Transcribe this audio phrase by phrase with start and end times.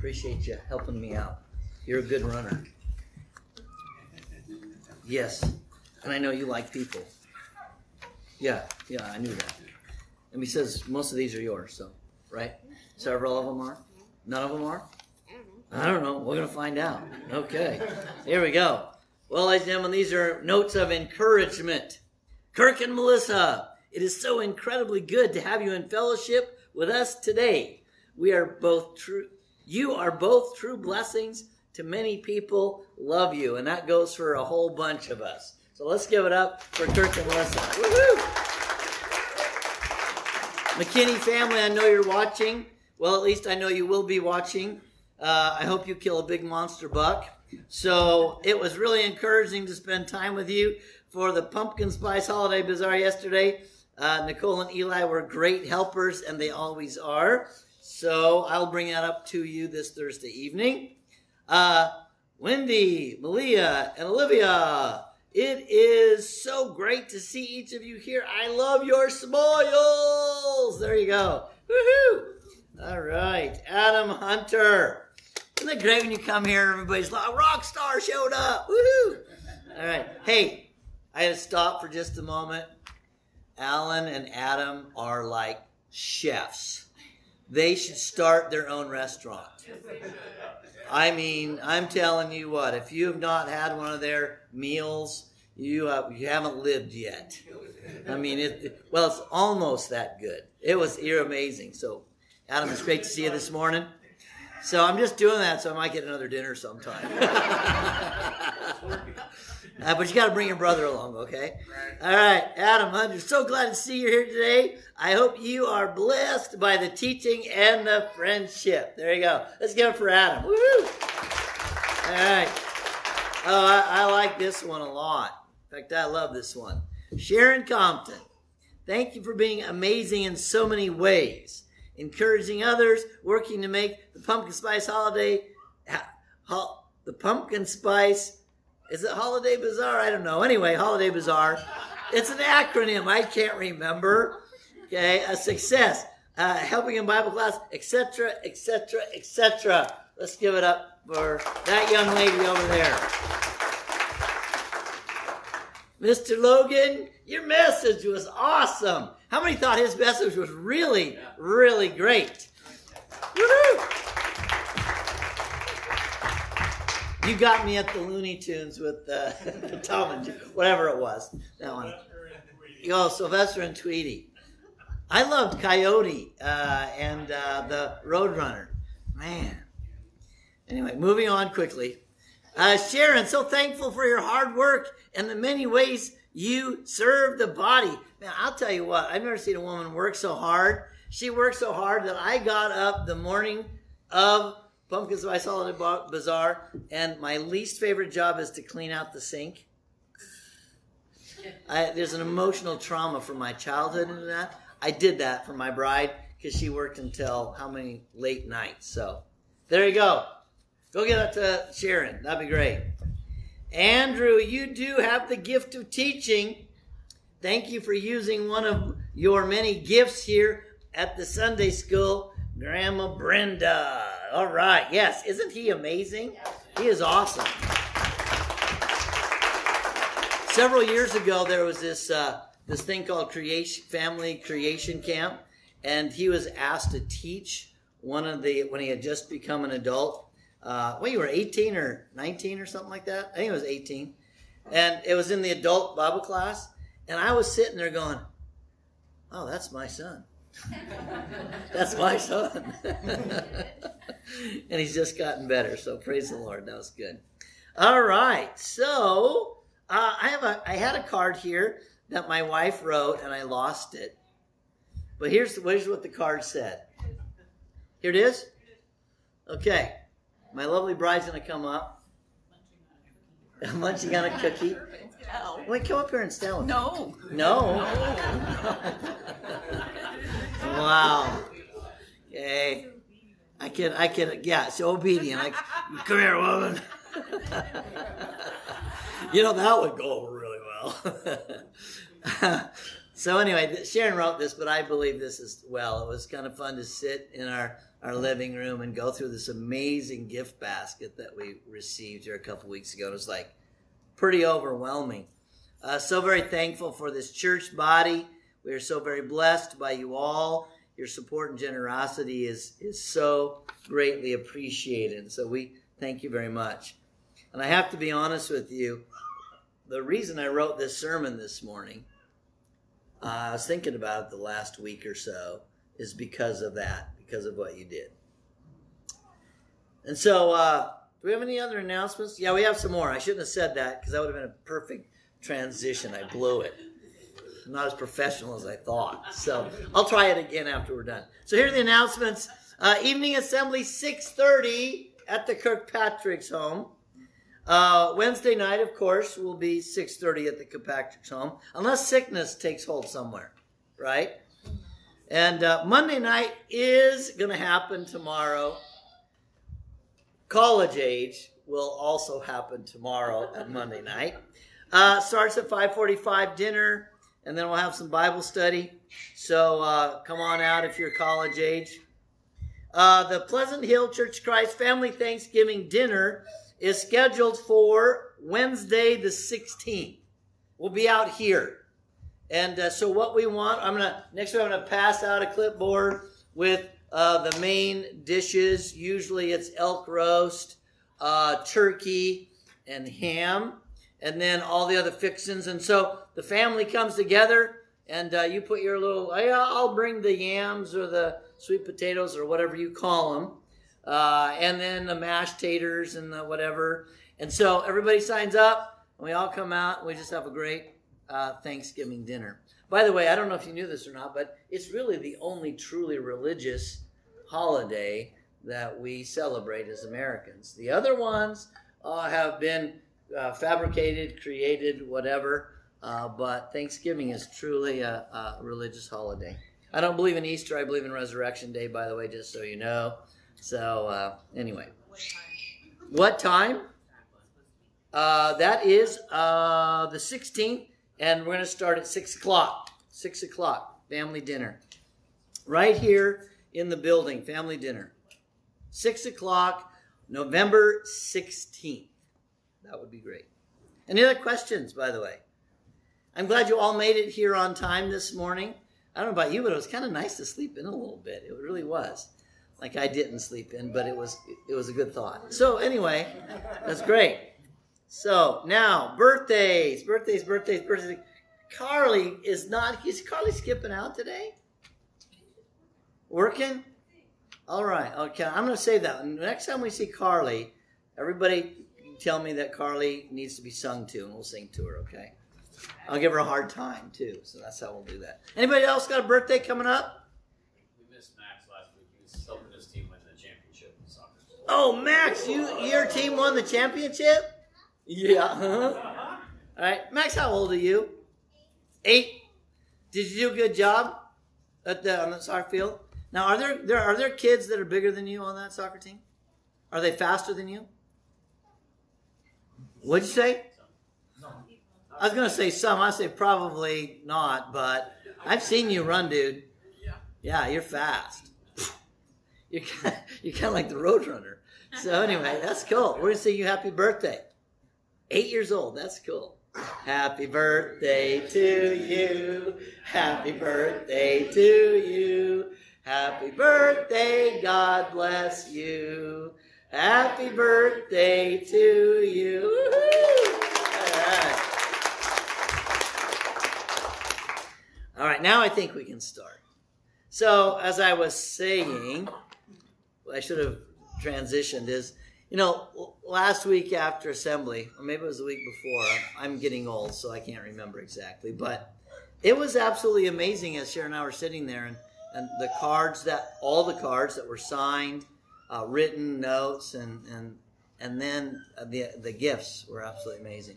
[0.00, 1.42] Appreciate you helping me out.
[1.84, 2.64] You're a good runner.
[5.04, 5.42] Yes.
[6.02, 7.02] And I know you like people.
[8.38, 9.54] Yeah, yeah, I knew that.
[10.32, 11.90] And he says most of these are yours, so,
[12.30, 12.52] right?
[12.96, 13.76] Several of them are?
[14.24, 14.88] None of them are?
[15.70, 16.16] I don't know.
[16.16, 17.02] We're going to find out.
[17.30, 17.86] Okay.
[18.24, 18.88] Here we go.
[19.28, 22.00] Well, ladies and gentlemen, these are notes of encouragement.
[22.54, 27.16] Kirk and Melissa, it is so incredibly good to have you in fellowship with us
[27.16, 27.82] today.
[28.16, 29.28] We are both true,
[29.66, 32.84] you are both true blessings to many people.
[32.98, 33.56] Love you.
[33.56, 35.54] And that goes for a whole bunch of us.
[35.74, 37.58] So let's give it up for Kirk and Melissa.
[37.58, 38.16] Woohoo!
[40.80, 42.66] McKinney family, I know you're watching.
[42.98, 44.80] Well, at least I know you will be watching.
[45.18, 47.28] Uh, I hope you kill a big monster buck.
[47.68, 50.76] So it was really encouraging to spend time with you
[51.08, 53.62] for the Pumpkin Spice Holiday Bazaar yesterday.
[53.98, 57.48] Uh, Nicole and Eli were great helpers, and they always are.
[58.00, 60.92] So I'll bring that up to you this Thursday evening.
[61.46, 61.90] Uh,
[62.38, 68.24] Wendy, Malia, and Olivia, it is so great to see each of you here.
[68.26, 70.80] I love your smiles.
[70.80, 71.48] There you go.
[71.68, 72.90] Woohoo!
[72.90, 75.10] All right, Adam Hunter.
[75.60, 78.66] Isn't it great when you come here everybody's like, rock star showed up?
[78.66, 79.18] Woohoo!
[79.78, 80.06] All right.
[80.24, 80.70] Hey,
[81.14, 82.64] I had to stop for just a moment.
[83.58, 86.86] Alan and Adam are like chefs.
[87.50, 89.48] They should start their own restaurant.
[90.90, 95.30] I mean, I'm telling you what, if you have not had one of their meals,
[95.56, 97.40] you, uh, you haven't lived yet.
[98.08, 100.42] I mean, it, well, it's almost that good.
[100.60, 101.74] It was, you're amazing.
[101.74, 102.02] So,
[102.48, 103.84] Adam, it's great to see you this morning.
[104.62, 107.06] So I'm just doing that so I might get another dinner sometime.
[109.82, 111.54] Uh, but you got to bring your brother along, okay?
[112.02, 114.76] All right, Adam Hunter, so glad to see you here today.
[114.98, 118.96] I hope you are blessed by the teaching and the friendship.
[118.96, 119.46] There you go.
[119.60, 120.44] Let's give it for Adam.
[120.44, 120.54] Woo!
[120.54, 122.48] All right.
[123.46, 125.44] Oh, I, I like this one a lot.
[125.70, 126.82] In fact, I love this one.
[127.16, 128.20] Sharon Compton,
[128.86, 131.64] thank you for being amazing in so many ways,
[131.96, 135.42] encouraging others, working to make the pumpkin spice holiday,
[137.04, 138.39] the pumpkin spice
[138.90, 140.00] is it Holiday Bazaar?
[140.00, 140.42] I don't know.
[140.42, 141.58] Anyway, Holiday Bazaar.
[142.12, 143.06] It's an acronym.
[143.06, 144.42] I can't remember.
[144.86, 146.04] Okay, a success.
[146.36, 149.86] Uh, helping in Bible class, etc., etc., etc.
[150.18, 152.96] Let's give it up for that young lady over there.
[156.00, 156.40] Mr.
[156.40, 159.10] Logan, your message was awesome.
[159.28, 162.48] How many thought his message was really, really great?
[163.36, 163.99] Woo-hoo!
[167.26, 169.32] You got me at the Looney Tunes with uh,
[169.82, 171.34] Tom and whatever it was.
[171.58, 171.92] That one.
[172.90, 174.30] Oh, Sylvester and Tweety.
[175.10, 178.68] I loved Coyote uh, and uh, the Roadrunner.
[179.14, 179.56] Man.
[180.68, 181.98] Anyway, moving on quickly.
[182.56, 187.48] Uh, Sharon, so thankful for your hard work and the many ways you serve the
[187.48, 187.96] body.
[188.20, 190.84] Man, I'll tell you what, I've never seen a woman work so hard.
[191.10, 193.64] She worked so hard that I got up the morning
[194.10, 194.54] of
[194.90, 195.72] Pumpkin in a
[196.10, 199.66] Bazaar, and my least favorite job is to clean out the sink.
[201.68, 204.60] I, there's an emotional trauma from my childhood in that.
[204.82, 208.88] I did that for my bride because she worked until how many late nights.
[208.88, 209.22] So
[209.68, 210.24] there you go.
[210.92, 212.22] Go get that to Sharon.
[212.22, 212.82] That'd be great.
[213.72, 216.66] Andrew, you do have the gift of teaching.
[217.40, 222.32] Thank you for using one of your many gifts here at the Sunday school.
[222.58, 224.09] Grandma Brenda.
[224.32, 224.86] All right.
[224.92, 225.26] Yes.
[225.26, 226.36] Isn't he amazing?
[226.78, 227.46] He is awesome.
[230.52, 235.40] Several years ago, there was this uh, this thing called creation family creation camp,
[235.82, 239.72] and he was asked to teach one of the when he had just become an
[239.72, 240.28] adult.
[240.62, 243.30] Uh, well, you were 18 or 19 or something like that.
[243.32, 244.14] I think it was 18,
[244.70, 246.68] and it was in the adult Bible class.
[247.08, 248.18] And I was sitting there going,
[249.32, 250.24] "Oh, that's my son."
[251.72, 252.74] That's my son.
[252.84, 255.76] and he's just gotten better.
[255.76, 256.66] So praise the Lord.
[256.66, 257.18] That was good.
[257.76, 258.58] All right.
[258.58, 259.58] So
[259.88, 263.42] uh, I have a I had a card here that my wife wrote and I
[263.42, 264.18] lost it.
[265.18, 266.82] But here's here's what the card said.
[268.00, 268.46] Here it is.
[269.48, 269.94] Okay.
[270.52, 272.04] My lovely bride's gonna come up.
[273.74, 274.76] Munching on a cookie.
[275.68, 277.14] Wait, come up here and stand with No.
[277.30, 277.86] No.
[280.62, 281.42] Wow.
[282.28, 282.86] Okay.
[283.60, 285.42] I can, I can, yeah, so obedient.
[285.42, 285.54] Like,
[286.06, 286.80] come here, woman.
[289.32, 292.70] you know, that would go over really well.
[293.20, 296.02] So anyway, Sharon wrote this, but I believe this as well.
[296.02, 299.28] It was kind of fun to sit in our our living room and go through
[299.28, 303.08] this amazing gift basket that we received here a couple weeks ago.
[303.08, 303.52] It was like
[304.16, 305.26] pretty overwhelming.
[305.82, 308.26] Uh, so very thankful for this church body.
[308.64, 310.68] We are so very blessed by you all.
[310.96, 315.32] Your support and generosity is is so greatly appreciated.
[315.32, 316.96] So we thank you very much.
[317.52, 319.02] And I have to be honest with you.
[319.88, 322.04] The reason I wrote this sermon this morning,
[323.22, 325.62] uh, I was thinking about it the last week or so,
[325.98, 328.10] is because of that because of what you did.
[330.04, 330.90] And so, uh,
[331.20, 332.40] do we have any other announcements?
[332.40, 333.10] Yeah, we have some more.
[333.10, 335.08] I shouldn't have said that because that would have been a perfect
[335.42, 336.14] transition.
[336.14, 336.74] I blew it.
[337.66, 339.34] Not as professional as I thought.
[339.34, 341.24] So I'll try it again after we're done.
[341.44, 342.48] So here are the announcements.
[342.78, 346.86] Uh, evening assembly 6.30 at the Kirkpatrick's home.
[347.66, 352.84] Uh, Wednesday night, of course, will be 6.30 at the Kirkpatrick's home, unless sickness takes
[352.84, 353.52] hold somewhere,
[353.98, 354.32] right?
[355.30, 358.76] And uh, Monday night is going to happen tomorrow.
[360.48, 364.34] College age will also happen tomorrow at Monday night.
[364.92, 367.09] Uh, starts at 5:45 dinner,
[367.44, 368.92] and then we'll have some Bible study.
[369.34, 372.00] So uh, come on out if you're college age.
[372.92, 376.44] Uh, the Pleasant Hill Church Christ Family Thanksgiving dinner
[376.80, 380.18] is scheduled for Wednesday the 16th.
[380.78, 381.76] We'll be out here.
[382.50, 385.46] And uh, so what we want, I'm gonna next week I'm gonna pass out a
[385.46, 388.96] clipboard with uh, the main dishes.
[388.96, 390.76] Usually it's elk roast,
[391.20, 392.50] uh, turkey,
[392.88, 393.74] and ham,
[394.22, 395.66] and then all the other fixins.
[395.66, 397.76] And so the family comes together,
[398.08, 399.32] and uh, you put your little.
[399.32, 403.50] I'll bring the yams or the sweet potatoes or whatever you call them,
[404.04, 407.08] uh, and then the mashed taters and the whatever.
[407.38, 409.98] And so everybody signs up, and we all come out.
[409.98, 410.86] And we just have a great
[411.28, 412.60] uh, Thanksgiving dinner.
[412.90, 415.16] By the way, I don't know if you knew this or not, but it's really
[415.16, 417.04] the only truly religious
[417.48, 418.34] holiday
[418.64, 420.74] that we celebrate as Americans.
[420.74, 421.68] The other ones
[422.04, 422.94] uh, have been
[423.36, 429.56] uh, fabricated, created, whatever, uh, but Thanksgiving is truly a, a, religious holiday.
[429.92, 432.62] I don't believe in Easter, I believe in Resurrection Day, by the way, just so
[432.62, 433.14] you know.
[433.56, 434.88] So, uh, anyway.
[436.10, 436.82] What time?
[438.12, 440.86] Uh, that is uh, the 16th
[441.20, 442.90] and we're going to start at 6 o'clock.
[443.10, 444.80] 6 o'clock, family dinner.
[445.66, 448.12] Right here in the building, family dinner.
[448.90, 449.92] 6 o'clock,
[450.28, 452.08] November 16th.
[452.84, 453.46] That would be great.
[454.08, 455.36] Any other questions, by the way?
[456.34, 458.74] I'm glad you all made it here on time this morning.
[459.14, 460.90] I don't know about you, but it was kind of nice to sleep in a
[460.90, 461.44] little bit.
[461.46, 462.28] It really was.
[462.80, 464.38] Like I didn't sleep in, but it was
[464.68, 465.52] it was a good thought.
[465.52, 466.26] So anyway,
[466.86, 467.38] that's great.
[468.08, 471.18] So now birthdays, birthdays, birthdays, birthdays.
[471.70, 473.06] Carly is not.
[473.06, 474.54] Is Carly skipping out today?
[476.28, 476.84] Working.
[477.68, 478.12] All right.
[478.16, 478.44] Okay.
[478.44, 480.72] I'm going to say that next time we see Carly,
[481.18, 481.86] everybody
[482.20, 484.98] tell me that Carly needs to be sung to, and we'll sing to her.
[484.98, 485.32] Okay.
[486.08, 487.38] I'll give her a hard time too.
[487.42, 488.40] So that's how we'll do that.
[488.56, 490.28] Anybody else got a birthday coming up?
[490.98, 492.08] We missed Max last week.
[492.16, 494.30] He was helping his team win the championship in soccer.
[494.68, 497.66] Oh, Max, you your team won the championship.
[498.06, 498.54] Yeah.
[498.58, 498.94] Huh?
[499.78, 500.34] All right, Max.
[500.34, 501.08] How old are you?
[502.04, 502.42] Eight.
[503.12, 504.16] Did you do a good job
[504.84, 506.00] at the on the soccer field?
[506.32, 508.98] Now, are there there are there kids that are bigger than you on that soccer
[508.98, 509.20] team?
[509.90, 510.86] Are they faster than you?
[513.02, 513.62] What'd you say?
[515.18, 516.00] I was gonna say some.
[516.00, 518.14] I say probably not, but
[518.44, 519.64] I've seen you run, dude.
[520.42, 521.50] Yeah, you're fast.
[522.70, 524.60] You're kind of, you're kind of like the road runner.
[525.02, 526.14] So anyway, that's cool.
[526.14, 527.40] We're gonna sing you happy birthday.
[528.30, 528.96] Eight years old.
[528.96, 529.56] That's cool.
[530.04, 532.74] Happy birthday to you.
[533.04, 535.72] Happy birthday to you.
[536.02, 537.60] Happy birthday.
[537.60, 539.52] God bless you.
[539.90, 542.62] Happy birthday to you.
[544.14, 544.60] All right.
[548.18, 549.60] All right, now I think we can start.
[550.28, 552.28] So, as I was saying,
[553.32, 553.78] I should have
[554.22, 555.14] transitioned is
[555.50, 559.04] you know, last week after assembly, or maybe it was the week before,
[559.36, 561.92] I'm getting old, so I can't remember exactly, but
[562.44, 564.96] it was absolutely amazing as Sharon and I were sitting there and,
[565.34, 568.24] and the cards that, all the cards that were signed,
[568.70, 570.56] uh, written notes, and, and,
[571.00, 573.76] and then the, the gifts were absolutely amazing.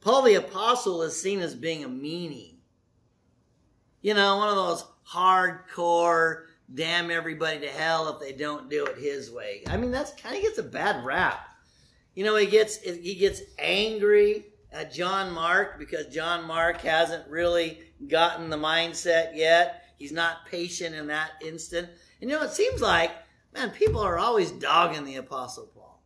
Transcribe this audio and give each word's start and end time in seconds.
Paul 0.00 0.22
the 0.22 0.34
Apostle 0.34 1.02
is 1.02 1.20
seen 1.20 1.40
as 1.40 1.54
being 1.54 1.84
a 1.84 1.88
meanie. 1.88 2.54
You 4.00 4.14
know, 4.14 4.36
one 4.36 4.48
of 4.48 4.54
those 4.54 4.84
hardcore, 5.10 6.44
damn 6.72 7.10
everybody 7.10 7.60
to 7.60 7.68
hell 7.68 8.08
if 8.08 8.20
they 8.20 8.32
don't 8.32 8.70
do 8.70 8.86
it 8.86 8.98
his 8.98 9.30
way. 9.30 9.62
I 9.66 9.76
mean, 9.76 9.90
that's 9.90 10.12
kind 10.20 10.36
of 10.36 10.42
gets 10.42 10.58
a 10.58 10.62
bad 10.62 11.04
rap. 11.04 11.48
You 12.14 12.24
know, 12.24 12.36
he 12.36 12.46
gets 12.46 12.78
he 12.78 13.14
gets 13.14 13.42
angry 13.58 14.46
at 14.72 14.92
John 14.92 15.32
Mark 15.32 15.78
because 15.78 16.06
John 16.06 16.44
Mark 16.46 16.80
hasn't 16.80 17.28
really 17.28 17.80
gotten 18.06 18.50
the 18.50 18.56
mindset 18.56 19.36
yet. 19.36 19.84
He's 19.98 20.12
not 20.12 20.46
patient 20.46 20.94
in 20.94 21.08
that 21.08 21.32
instant. 21.44 21.88
And 22.20 22.30
you 22.30 22.36
know, 22.36 22.44
it 22.44 22.52
seems 22.52 22.80
like, 22.80 23.10
man, 23.52 23.70
people 23.70 24.00
are 24.00 24.18
always 24.18 24.52
dogging 24.52 25.04
the 25.04 25.16
Apostle 25.16 25.66
Paul. 25.74 26.02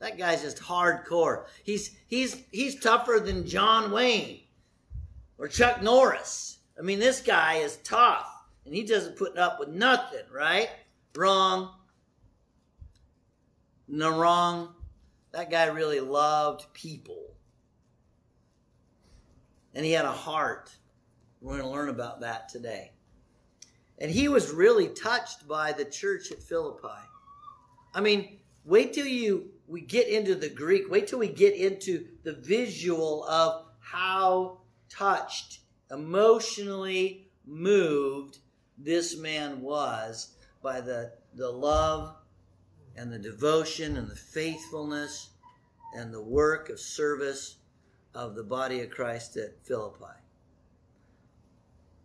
That 0.00 0.18
guy's 0.18 0.42
just 0.42 0.58
hardcore. 0.58 1.44
He's 1.62 1.96
he's 2.06 2.42
he's 2.50 2.80
tougher 2.80 3.20
than 3.24 3.46
John 3.46 3.90
Wayne 3.90 4.40
or 5.38 5.48
Chuck 5.48 5.82
Norris. 5.82 6.58
I 6.78 6.82
mean, 6.82 6.98
this 6.98 7.20
guy 7.20 7.54
is 7.54 7.76
tough 7.78 8.28
and 8.64 8.74
he 8.74 8.84
doesn't 8.84 9.16
put 9.16 9.38
up 9.38 9.58
with 9.58 9.70
nothing, 9.70 10.24
right? 10.32 10.68
Wrong. 11.16 11.70
No 13.88 14.18
wrong. 14.18 14.74
That 15.32 15.50
guy 15.50 15.66
really 15.66 16.00
loved 16.00 16.72
people. 16.74 17.34
And 19.74 19.84
he 19.84 19.92
had 19.92 20.04
a 20.04 20.12
heart. 20.12 20.70
We're 21.40 21.58
going 21.58 21.62
to 21.62 21.70
learn 21.70 21.88
about 21.88 22.20
that 22.20 22.48
today. 22.48 22.92
And 24.00 24.10
he 24.10 24.28
was 24.28 24.50
really 24.50 24.88
touched 24.88 25.48
by 25.48 25.72
the 25.72 25.84
church 25.84 26.30
at 26.30 26.42
Philippi. 26.42 26.88
I 27.94 28.00
mean, 28.00 28.38
wait 28.64 28.92
till 28.92 29.06
you 29.06 29.50
we 29.68 29.82
get 29.82 30.08
into 30.08 30.34
the 30.34 30.48
Greek. 30.48 30.90
Wait 30.90 31.06
till 31.06 31.18
we 31.18 31.28
get 31.28 31.54
into 31.54 32.06
the 32.22 32.32
visual 32.32 33.24
of 33.24 33.66
how 33.80 34.60
touched, 34.88 35.60
emotionally 35.90 37.28
moved 37.46 38.38
this 38.78 39.16
man 39.16 39.60
was 39.60 40.34
by 40.62 40.80
the, 40.80 41.12
the 41.34 41.50
love 41.50 42.14
and 42.96 43.12
the 43.12 43.18
devotion 43.18 43.96
and 43.96 44.08
the 44.08 44.16
faithfulness 44.16 45.30
and 45.94 46.12
the 46.12 46.22
work 46.22 46.68
of 46.68 46.80
service 46.80 47.56
of 48.14 48.34
the 48.34 48.42
body 48.42 48.80
of 48.80 48.90
Christ 48.90 49.36
at 49.36 49.62
Philippi. 49.64 50.17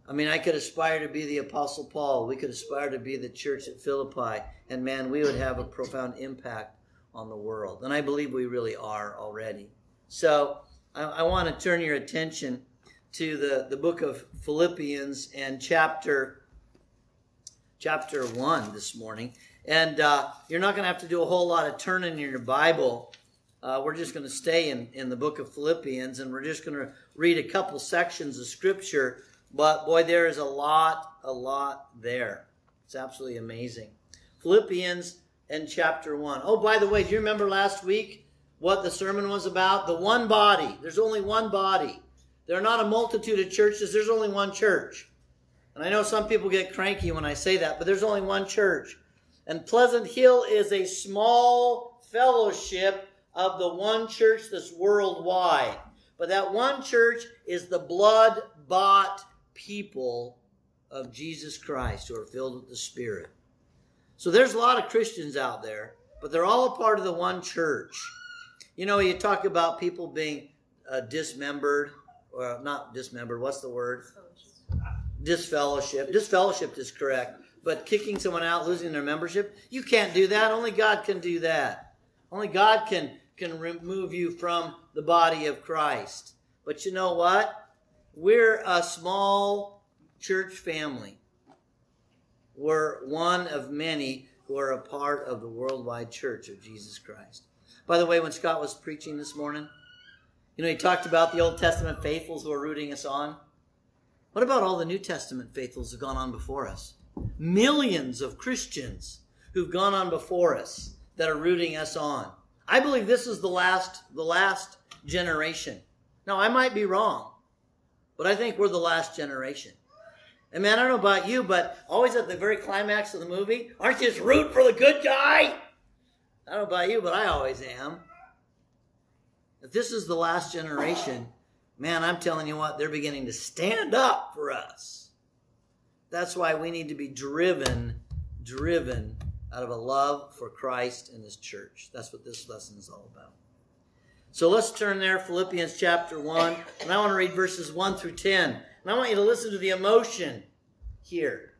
I 0.07 0.13
mean, 0.13 0.27
I 0.27 0.37
could 0.37 0.55
aspire 0.55 0.99
to 0.99 1.07
be 1.07 1.25
the 1.25 1.37
Apostle 1.37 1.85
Paul. 1.85 2.27
We 2.27 2.35
could 2.35 2.49
aspire 2.49 2.89
to 2.89 2.99
be 2.99 3.15
the 3.15 3.29
church 3.29 3.67
at 3.67 3.79
Philippi. 3.79 4.43
And 4.69 4.83
man, 4.83 5.09
we 5.09 5.23
would 5.23 5.35
have 5.35 5.59
a 5.59 5.63
profound 5.63 6.17
impact 6.17 6.77
on 7.15 7.29
the 7.29 7.37
world. 7.37 7.83
And 7.83 7.93
I 7.93 8.01
believe 8.01 8.33
we 8.33 8.45
really 8.45 8.75
are 8.75 9.17
already. 9.17 9.69
So 10.09 10.59
I, 10.93 11.03
I 11.03 11.21
want 11.23 11.47
to 11.47 11.63
turn 11.63 11.79
your 11.79 11.95
attention 11.95 12.61
to 13.13 13.37
the, 13.37 13.67
the 13.69 13.77
book 13.77 14.01
of 14.01 14.25
Philippians 14.41 15.29
and 15.35 15.61
chapter 15.61 16.39
chapter 17.79 18.25
1 18.25 18.73
this 18.73 18.95
morning. 18.95 19.33
And 19.65 19.99
uh, 19.99 20.29
you're 20.47 20.61
not 20.61 20.75
going 20.75 20.83
to 20.83 20.87
have 20.87 21.01
to 21.01 21.07
do 21.07 21.21
a 21.21 21.25
whole 21.25 21.47
lot 21.47 21.67
of 21.67 21.77
turning 21.77 22.13
in 22.13 22.19
your 22.19 22.39
Bible. 22.39 23.13
Uh, 23.61 23.81
we're 23.83 23.95
just 23.95 24.13
going 24.13 24.25
to 24.25 24.29
stay 24.29 24.69
in, 24.69 24.87
in 24.93 25.09
the 25.09 25.17
book 25.17 25.37
of 25.37 25.53
Philippians 25.53 26.19
and 26.19 26.31
we're 26.31 26.43
just 26.43 26.63
going 26.63 26.77
to 26.77 26.91
read 27.15 27.37
a 27.37 27.43
couple 27.43 27.77
sections 27.79 28.39
of 28.39 28.45
scripture. 28.45 29.23
But 29.53 29.85
boy, 29.85 30.03
there 30.03 30.27
is 30.27 30.37
a 30.37 30.43
lot, 30.43 31.13
a 31.23 31.31
lot 31.31 31.89
there. 32.01 32.47
It's 32.85 32.95
absolutely 32.95 33.37
amazing. 33.37 33.89
Philippians 34.41 35.19
and 35.49 35.69
chapter 35.69 36.17
1. 36.17 36.41
Oh, 36.43 36.57
by 36.57 36.79
the 36.79 36.87
way, 36.87 37.03
do 37.03 37.11
you 37.11 37.17
remember 37.17 37.47
last 37.47 37.83
week 37.83 38.27
what 38.59 38.83
the 38.83 38.89
sermon 38.89 39.29
was 39.29 39.45
about? 39.45 39.85
The 39.85 39.95
one 39.95 40.27
body. 40.27 40.77
There's 40.81 40.99
only 40.99 41.21
one 41.21 41.51
body. 41.51 42.01
There 42.47 42.57
are 42.57 42.61
not 42.61 42.83
a 42.83 42.89
multitude 42.89 43.39
of 43.39 43.51
churches, 43.51 43.93
there's 43.93 44.09
only 44.09 44.29
one 44.29 44.51
church. 44.51 45.09
And 45.75 45.83
I 45.83 45.89
know 45.89 46.03
some 46.03 46.27
people 46.27 46.49
get 46.49 46.73
cranky 46.73 47.11
when 47.11 47.25
I 47.25 47.33
say 47.33 47.57
that, 47.57 47.77
but 47.77 47.85
there's 47.85 48.03
only 48.03 48.21
one 48.21 48.47
church. 48.47 48.97
And 49.47 49.65
Pleasant 49.65 50.07
Hill 50.07 50.45
is 50.49 50.71
a 50.71 50.85
small 50.85 52.01
fellowship 52.11 53.07
of 53.33 53.59
the 53.59 53.73
one 53.73 54.07
church 54.07 54.43
that's 54.51 54.73
worldwide. 54.73 55.77
But 56.17 56.29
that 56.29 56.53
one 56.53 56.83
church 56.83 57.23
is 57.47 57.67
the 57.67 57.79
blood 57.79 58.41
bought 58.67 59.21
people 59.53 60.37
of 60.91 61.11
Jesus 61.11 61.57
Christ 61.57 62.07
who 62.07 62.15
are 62.15 62.25
filled 62.25 62.55
with 62.55 62.69
the 62.69 62.75
Spirit. 62.75 63.29
So 64.17 64.31
there's 64.31 64.53
a 64.53 64.59
lot 64.59 64.77
of 64.77 64.89
Christians 64.89 65.35
out 65.35 65.63
there, 65.63 65.95
but 66.21 66.31
they're 66.31 66.45
all 66.45 66.73
a 66.73 66.77
part 66.77 66.99
of 66.99 67.05
the 67.05 67.13
one 67.13 67.41
church. 67.41 67.93
You 68.75 68.85
know, 68.85 68.99
you 68.99 69.13
talk 69.13 69.45
about 69.45 69.79
people 69.79 70.07
being 70.07 70.49
uh, 70.89 71.01
dismembered, 71.01 71.91
or 72.31 72.59
not 72.63 72.93
dismembered, 72.93 73.41
what's 73.41 73.61
the 73.61 73.69
word? 73.69 74.05
disfellowship. 75.23 76.11
Disfellowship 76.11 76.77
is 76.77 76.91
correct, 76.91 77.41
but 77.63 77.85
kicking 77.85 78.19
someone 78.19 78.43
out, 78.43 78.67
losing 78.67 78.91
their 78.91 79.01
membership, 79.01 79.57
you 79.69 79.81
can't 79.81 80.13
do 80.13 80.27
that. 80.27 80.51
Only 80.51 80.71
God 80.71 81.03
can 81.05 81.19
do 81.19 81.39
that. 81.39 81.95
Only 82.31 82.47
God 82.47 82.85
can 82.87 83.11
can 83.35 83.57
remove 83.57 84.13
you 84.13 84.31
from 84.31 84.75
the 84.93 85.01
body 85.01 85.47
of 85.47 85.63
Christ. 85.63 86.33
But 86.65 86.85
you 86.85 86.91
know 86.91 87.13
what? 87.15 87.62
We're 88.15 88.61
a 88.63 88.83
small 88.83 89.83
church 90.19 90.53
family. 90.53 91.17
We're 92.55 93.03
one 93.07 93.47
of 93.47 93.71
many 93.71 94.29
who 94.45 94.59
are 94.59 94.71
a 94.71 94.81
part 94.81 95.27
of 95.27 95.41
the 95.41 95.49
worldwide 95.49 96.11
church 96.11 96.47
of 96.47 96.61
Jesus 96.61 96.99
Christ. 96.99 97.45
By 97.87 97.97
the 97.97 98.05
way, 98.05 98.19
when 98.19 98.31
Scott 98.31 98.61
was 98.61 98.75
preaching 98.75 99.17
this 99.17 99.35
morning, 99.35 99.67
you 100.55 100.63
know, 100.63 100.69
he 100.69 100.75
talked 100.75 101.07
about 101.07 101.31
the 101.31 101.39
Old 101.39 101.57
Testament 101.57 102.03
faithfuls 102.03 102.43
who 102.43 102.51
are 102.51 102.61
rooting 102.61 102.93
us 102.93 103.03
on. 103.03 103.35
What 104.33 104.43
about 104.43 104.61
all 104.61 104.77
the 104.77 104.85
New 104.85 104.99
Testament 104.99 105.55
faithfuls 105.55 105.91
who've 105.91 105.99
gone 105.99 106.17
on 106.17 106.31
before 106.31 106.67
us? 106.67 106.93
Millions 107.39 108.21
of 108.21 108.37
Christians 108.37 109.21
who've 109.53 109.71
gone 109.71 109.95
on 109.95 110.11
before 110.11 110.55
us 110.55 110.97
that 111.15 111.29
are 111.29 111.37
rooting 111.37 111.75
us 111.75 111.97
on. 111.97 112.31
I 112.67 112.79
believe 112.79 113.07
this 113.07 113.25
is 113.25 113.41
the 113.41 113.49
last, 113.49 114.03
the 114.13 114.23
last 114.23 114.77
generation. 115.03 115.81
Now, 116.27 116.39
I 116.39 116.47
might 116.47 116.75
be 116.75 116.85
wrong, 116.85 117.32
but 118.17 118.27
I 118.27 118.35
think 118.35 118.57
we're 118.57 118.67
the 118.67 118.77
last 118.77 119.15
generation. 119.15 119.71
And 120.51 120.61
man, 120.61 120.77
I 120.77 120.83
don't 120.83 120.91
know 120.91 121.09
about 121.09 121.27
you, 121.27 121.43
but 121.43 121.77
always 121.89 122.15
at 122.15 122.27
the 122.27 122.37
very 122.37 122.57
climax 122.57 123.13
of 123.13 123.19
the 123.19 123.25
movie, 123.25 123.71
aren't 123.79 123.99
you 124.01 124.07
just 124.07 124.19
rooting 124.19 124.51
for 124.51 124.63
the 124.63 124.73
good 124.73 125.03
guy? 125.03 125.53
I 126.47 126.51
don't 126.51 126.57
know 126.59 126.63
about 126.63 126.89
you, 126.89 127.01
but 127.01 127.13
I 127.13 127.25
always 127.25 127.61
am. 127.61 127.99
If 129.61 129.71
this 129.71 129.91
is 129.91 130.05
the 130.05 130.15
last 130.15 130.53
generation, 130.53 131.27
man, 131.79 132.03
I'm 132.03 132.19
telling 132.19 132.47
you 132.47 132.57
what, 132.57 132.77
they're 132.77 132.89
beginning 132.89 133.25
to 133.25 133.33
stand 133.33 133.95
up 133.95 134.33
for 134.35 134.51
us. 134.51 135.09
That's 136.11 136.35
why 136.35 136.53
we 136.53 136.69
need 136.69 136.89
to 136.89 136.95
be 136.95 137.07
driven, 137.07 138.01
driven 138.43 139.17
out 139.51 139.63
of 139.63 139.69
a 139.69 139.75
love 139.75 140.35
for 140.37 140.49
Christ 140.49 141.11
and 141.13 141.23
His 141.23 141.37
church. 141.37 141.89
That's 141.93 142.13
what 142.13 142.23
this 142.23 142.47
lesson 142.47 142.77
is 142.77 142.89
all 142.89 143.09
about. 143.11 143.33
So 144.33 144.49
let's 144.49 144.71
turn 144.71 144.97
there, 144.97 145.19
Philippians 145.19 145.77
chapter 145.77 146.19
1, 146.19 146.55
and 146.81 146.91
I 146.91 146.97
want 146.97 147.11
to 147.11 147.15
read 147.15 147.33
verses 147.33 147.71
1 147.71 147.97
through 147.97 148.13
10. 148.13 148.49
And 148.49 148.91
I 148.91 148.97
want 148.97 149.11
you 149.11 149.15
to 149.15 149.21
listen 149.21 149.51
to 149.51 149.59
the 149.59 149.69
emotion 149.69 150.41
here. 151.03 151.51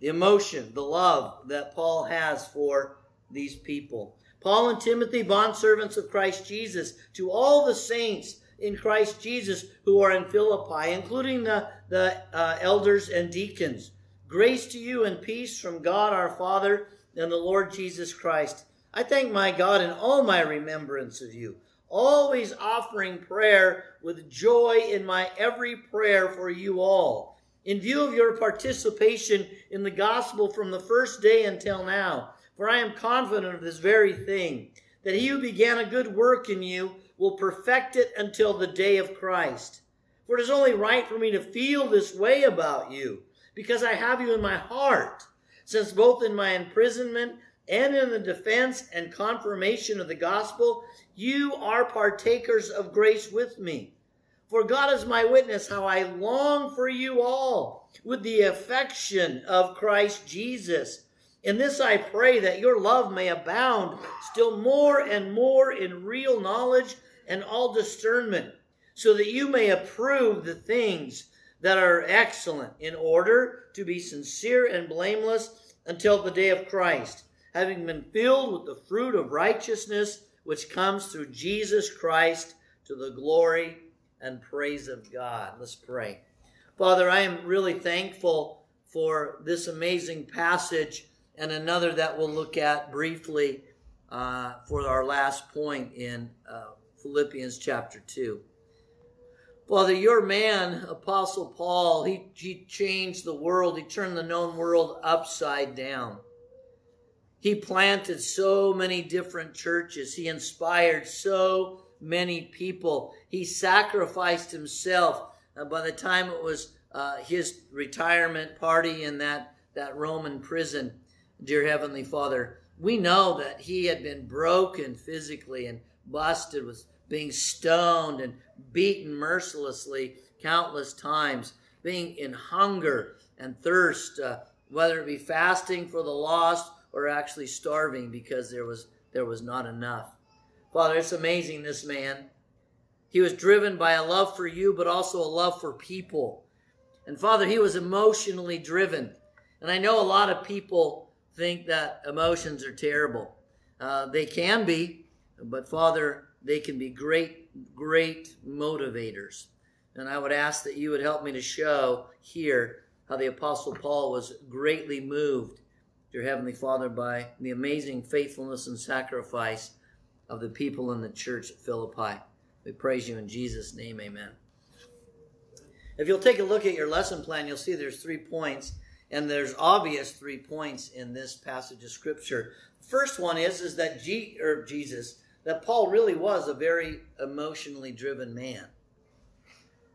The 0.00 0.08
emotion, 0.08 0.70
the 0.74 0.82
love 0.82 1.48
that 1.48 1.74
Paul 1.74 2.04
has 2.04 2.46
for 2.48 2.98
these 3.30 3.56
people. 3.56 4.18
Paul 4.42 4.68
and 4.68 4.78
Timothy, 4.78 5.24
bondservants 5.24 5.96
of 5.96 6.10
Christ 6.10 6.46
Jesus, 6.46 6.92
to 7.14 7.30
all 7.30 7.64
the 7.64 7.74
saints 7.74 8.40
in 8.58 8.76
Christ 8.76 9.22
Jesus 9.22 9.64
who 9.86 10.02
are 10.02 10.12
in 10.12 10.26
Philippi, 10.26 10.92
including 10.92 11.42
the, 11.42 11.70
the 11.88 12.22
uh, 12.34 12.58
elders 12.60 13.08
and 13.08 13.32
deacons. 13.32 13.92
Grace 14.26 14.66
to 14.66 14.78
you 14.78 15.06
and 15.06 15.22
peace 15.22 15.58
from 15.58 15.82
God 15.82 16.12
our 16.12 16.36
Father 16.36 16.88
and 17.16 17.32
the 17.32 17.36
Lord 17.36 17.72
Jesus 17.72 18.12
Christ. 18.12 18.66
I 18.92 19.04
thank 19.04 19.32
my 19.32 19.52
God 19.52 19.80
in 19.80 19.90
all 19.90 20.22
my 20.22 20.42
remembrance 20.42 21.22
of 21.22 21.32
you, 21.32 21.56
always 21.88 22.52
offering 22.54 23.18
prayer 23.18 23.84
with 24.02 24.30
joy 24.30 24.80
in 24.90 25.04
my 25.04 25.30
every 25.38 25.76
prayer 25.76 26.28
for 26.28 26.50
you 26.50 26.80
all, 26.80 27.38
in 27.64 27.80
view 27.80 28.02
of 28.02 28.14
your 28.14 28.36
participation 28.36 29.46
in 29.70 29.82
the 29.82 29.90
gospel 29.90 30.52
from 30.52 30.70
the 30.70 30.80
first 30.80 31.20
day 31.20 31.44
until 31.44 31.84
now. 31.84 32.30
For 32.56 32.68
I 32.68 32.78
am 32.78 32.92
confident 32.94 33.54
of 33.54 33.60
this 33.60 33.78
very 33.78 34.12
thing, 34.12 34.70
that 35.04 35.14
he 35.14 35.28
who 35.28 35.40
began 35.40 35.78
a 35.78 35.84
good 35.84 36.14
work 36.14 36.48
in 36.48 36.62
you 36.62 36.94
will 37.16 37.32
perfect 37.32 37.96
it 37.96 38.12
until 38.16 38.52
the 38.52 38.66
day 38.66 38.96
of 38.98 39.14
Christ. 39.14 39.82
For 40.26 40.38
it 40.38 40.42
is 40.42 40.50
only 40.50 40.74
right 40.74 41.06
for 41.06 41.18
me 41.18 41.30
to 41.30 41.40
feel 41.40 41.88
this 41.88 42.14
way 42.14 42.42
about 42.42 42.92
you, 42.92 43.22
because 43.54 43.82
I 43.82 43.94
have 43.94 44.20
you 44.20 44.34
in 44.34 44.42
my 44.42 44.56
heart, 44.56 45.24
since 45.64 45.92
both 45.92 46.22
in 46.24 46.34
my 46.34 46.50
imprisonment 46.50 47.36
and 47.68 47.94
in 47.94 48.10
the 48.10 48.18
defense 48.18 48.88
and 48.94 49.12
confirmation 49.12 50.00
of 50.00 50.08
the 50.08 50.14
gospel, 50.14 50.84
you 51.18 51.52
are 51.56 51.84
partakers 51.84 52.70
of 52.70 52.92
grace 52.92 53.32
with 53.32 53.58
me. 53.58 53.92
For 54.48 54.62
God 54.62 54.94
is 54.94 55.04
my 55.04 55.24
witness 55.24 55.68
how 55.68 55.84
I 55.84 56.04
long 56.04 56.76
for 56.76 56.88
you 56.88 57.22
all 57.22 57.90
with 58.04 58.22
the 58.22 58.42
affection 58.42 59.42
of 59.48 59.74
Christ 59.74 60.28
Jesus. 60.28 61.06
In 61.42 61.58
this 61.58 61.80
I 61.80 61.96
pray 61.96 62.38
that 62.38 62.60
your 62.60 62.78
love 62.78 63.12
may 63.12 63.26
abound 63.26 63.98
still 64.30 64.58
more 64.58 65.00
and 65.00 65.32
more 65.32 65.72
in 65.72 66.04
real 66.04 66.40
knowledge 66.40 66.94
and 67.26 67.42
all 67.42 67.74
discernment, 67.74 68.54
so 68.94 69.12
that 69.14 69.32
you 69.32 69.48
may 69.48 69.70
approve 69.70 70.44
the 70.44 70.54
things 70.54 71.30
that 71.60 71.78
are 71.78 72.04
excellent, 72.06 72.74
in 72.78 72.94
order 72.94 73.64
to 73.74 73.84
be 73.84 73.98
sincere 73.98 74.68
and 74.68 74.88
blameless 74.88 75.74
until 75.84 76.22
the 76.22 76.30
day 76.30 76.50
of 76.50 76.68
Christ, 76.68 77.24
having 77.54 77.84
been 77.84 78.04
filled 78.12 78.52
with 78.52 78.66
the 78.66 78.86
fruit 78.86 79.16
of 79.16 79.32
righteousness 79.32 80.20
which 80.48 80.70
comes 80.70 81.08
through 81.08 81.26
Jesus 81.26 81.92
Christ 81.92 82.54
to 82.86 82.94
the 82.94 83.10
glory 83.10 83.76
and 84.22 84.40
praise 84.40 84.88
of 84.88 85.12
God. 85.12 85.52
Let's 85.60 85.74
pray. 85.74 86.20
Father, 86.78 87.10
I 87.10 87.20
am 87.20 87.44
really 87.44 87.74
thankful 87.74 88.64
for 88.86 89.42
this 89.44 89.66
amazing 89.66 90.24
passage 90.24 91.04
and 91.34 91.52
another 91.52 91.92
that 91.92 92.16
we'll 92.16 92.30
look 92.30 92.56
at 92.56 92.90
briefly 92.90 93.60
uh, 94.08 94.54
for 94.66 94.88
our 94.88 95.04
last 95.04 95.52
point 95.52 95.92
in 95.92 96.30
uh, 96.50 96.68
Philippians 97.02 97.58
chapter 97.58 98.02
2. 98.06 98.40
Father, 99.68 99.92
your 99.92 100.24
man, 100.24 100.82
Apostle 100.88 101.52
Paul, 101.58 102.04
he, 102.04 102.30
he 102.32 102.64
changed 102.66 103.26
the 103.26 103.34
world. 103.34 103.76
He 103.76 103.84
turned 103.84 104.16
the 104.16 104.22
known 104.22 104.56
world 104.56 104.96
upside 105.02 105.74
down. 105.74 106.16
He 107.40 107.54
planted 107.54 108.20
so 108.20 108.74
many 108.74 109.02
different 109.02 109.54
churches. 109.54 110.14
He 110.14 110.28
inspired 110.28 111.06
so 111.06 111.82
many 112.00 112.42
people. 112.42 113.14
He 113.28 113.44
sacrificed 113.44 114.50
himself. 114.50 115.36
Uh, 115.56 115.64
by 115.64 115.82
the 115.82 115.92
time 115.92 116.30
it 116.30 116.42
was 116.42 116.72
uh, 116.92 117.16
his 117.18 117.60
retirement 117.70 118.58
party 118.58 119.04
in 119.04 119.18
that, 119.18 119.54
that 119.74 119.96
Roman 119.96 120.40
prison, 120.40 120.92
dear 121.44 121.66
Heavenly 121.66 122.04
Father, 122.04 122.58
we 122.78 122.96
know 122.96 123.38
that 123.38 123.60
he 123.60 123.86
had 123.86 124.02
been 124.02 124.26
broken 124.26 124.94
physically 124.94 125.66
and 125.66 125.80
busted, 126.06 126.64
was 126.64 126.86
being 127.08 127.30
stoned 127.30 128.20
and 128.20 128.34
beaten 128.72 129.14
mercilessly 129.14 130.16
countless 130.40 130.92
times, 130.92 131.54
being 131.82 132.16
in 132.16 132.32
hunger 132.32 133.16
and 133.38 133.60
thirst, 133.62 134.20
uh, 134.20 134.40
whether 134.70 135.00
it 135.00 135.06
be 135.06 135.18
fasting 135.18 135.88
for 135.88 136.02
the 136.02 136.10
lost 136.10 136.70
or 136.92 137.08
actually 137.08 137.46
starving 137.46 138.10
because 138.10 138.50
there 138.50 138.64
was 138.64 138.88
there 139.12 139.24
was 139.24 139.42
not 139.42 139.66
enough. 139.66 140.16
Father, 140.72 140.96
it's 140.96 141.12
amazing 141.12 141.62
this 141.62 141.84
man. 141.84 142.26
He 143.08 143.20
was 143.20 143.32
driven 143.32 143.78
by 143.78 143.92
a 143.92 144.04
love 144.04 144.36
for 144.36 144.46
you, 144.46 144.74
but 144.76 144.86
also 144.86 145.18
a 145.18 145.24
love 145.24 145.60
for 145.60 145.72
people. 145.72 146.44
And 147.06 147.18
Father, 147.18 147.46
he 147.46 147.58
was 147.58 147.74
emotionally 147.74 148.58
driven. 148.58 149.14
And 149.62 149.70
I 149.70 149.78
know 149.78 150.00
a 150.00 150.04
lot 150.04 150.28
of 150.28 150.44
people 150.44 151.10
think 151.34 151.66
that 151.66 152.02
emotions 152.06 152.64
are 152.64 152.74
terrible. 152.74 153.36
Uh, 153.80 154.06
they 154.06 154.26
can 154.26 154.66
be, 154.66 155.06
but 155.42 155.68
Father, 155.68 156.28
they 156.42 156.60
can 156.60 156.78
be 156.78 156.90
great, 156.90 157.50
great 157.74 158.36
motivators. 158.46 159.46
And 159.94 160.08
I 160.08 160.18
would 160.18 160.32
ask 160.32 160.64
that 160.64 160.76
you 160.76 160.90
would 160.90 161.00
help 161.00 161.24
me 161.24 161.32
to 161.32 161.40
show 161.40 162.06
here 162.20 162.84
how 163.08 163.16
the 163.16 163.26
Apostle 163.26 163.74
Paul 163.74 164.12
was 164.12 164.34
greatly 164.48 165.00
moved, 165.00 165.60
dear 166.10 166.22
Heavenly 166.22 166.52
Father, 166.52 166.88
by 166.88 167.26
the 167.38 167.50
amazing 167.50 168.02
faithfulness 168.02 168.66
and 168.66 168.78
sacrifice 168.78 169.72
of 170.30 170.40
the 170.40 170.48
people 170.48 170.92
in 170.92 171.02
the 171.02 171.10
church 171.10 171.50
at 171.50 171.58
Philippi. 171.58 172.18
We 172.64 172.72
praise 172.72 173.06
you 173.06 173.18
in 173.18 173.28
Jesus' 173.28 173.74
name, 173.74 174.00
amen. 174.00 174.30
If 175.98 176.08
you'll 176.08 176.18
take 176.18 176.38
a 176.38 176.44
look 176.44 176.64
at 176.64 176.74
your 176.74 176.88
lesson 176.88 177.22
plan, 177.22 177.46
you'll 177.46 177.58
see 177.58 177.74
there's 177.74 178.02
three 178.02 178.16
points, 178.16 178.72
and 179.10 179.28
there's 179.28 179.54
obvious 179.58 180.12
three 180.12 180.38
points 180.38 180.88
in 180.90 181.12
this 181.12 181.36
passage 181.36 181.84
of 181.84 181.90
scripture. 181.90 182.52
First 182.80 183.18
one 183.18 183.36
is, 183.36 183.60
is 183.60 183.76
that 183.76 184.02
G, 184.02 184.38
or 184.40 184.64
Jesus, 184.64 185.16
that 185.44 185.62
Paul 185.62 185.90
really 185.90 186.14
was 186.14 186.48
a 186.48 186.54
very 186.54 187.00
emotionally 187.20 187.92
driven 187.92 188.34
man. 188.34 188.64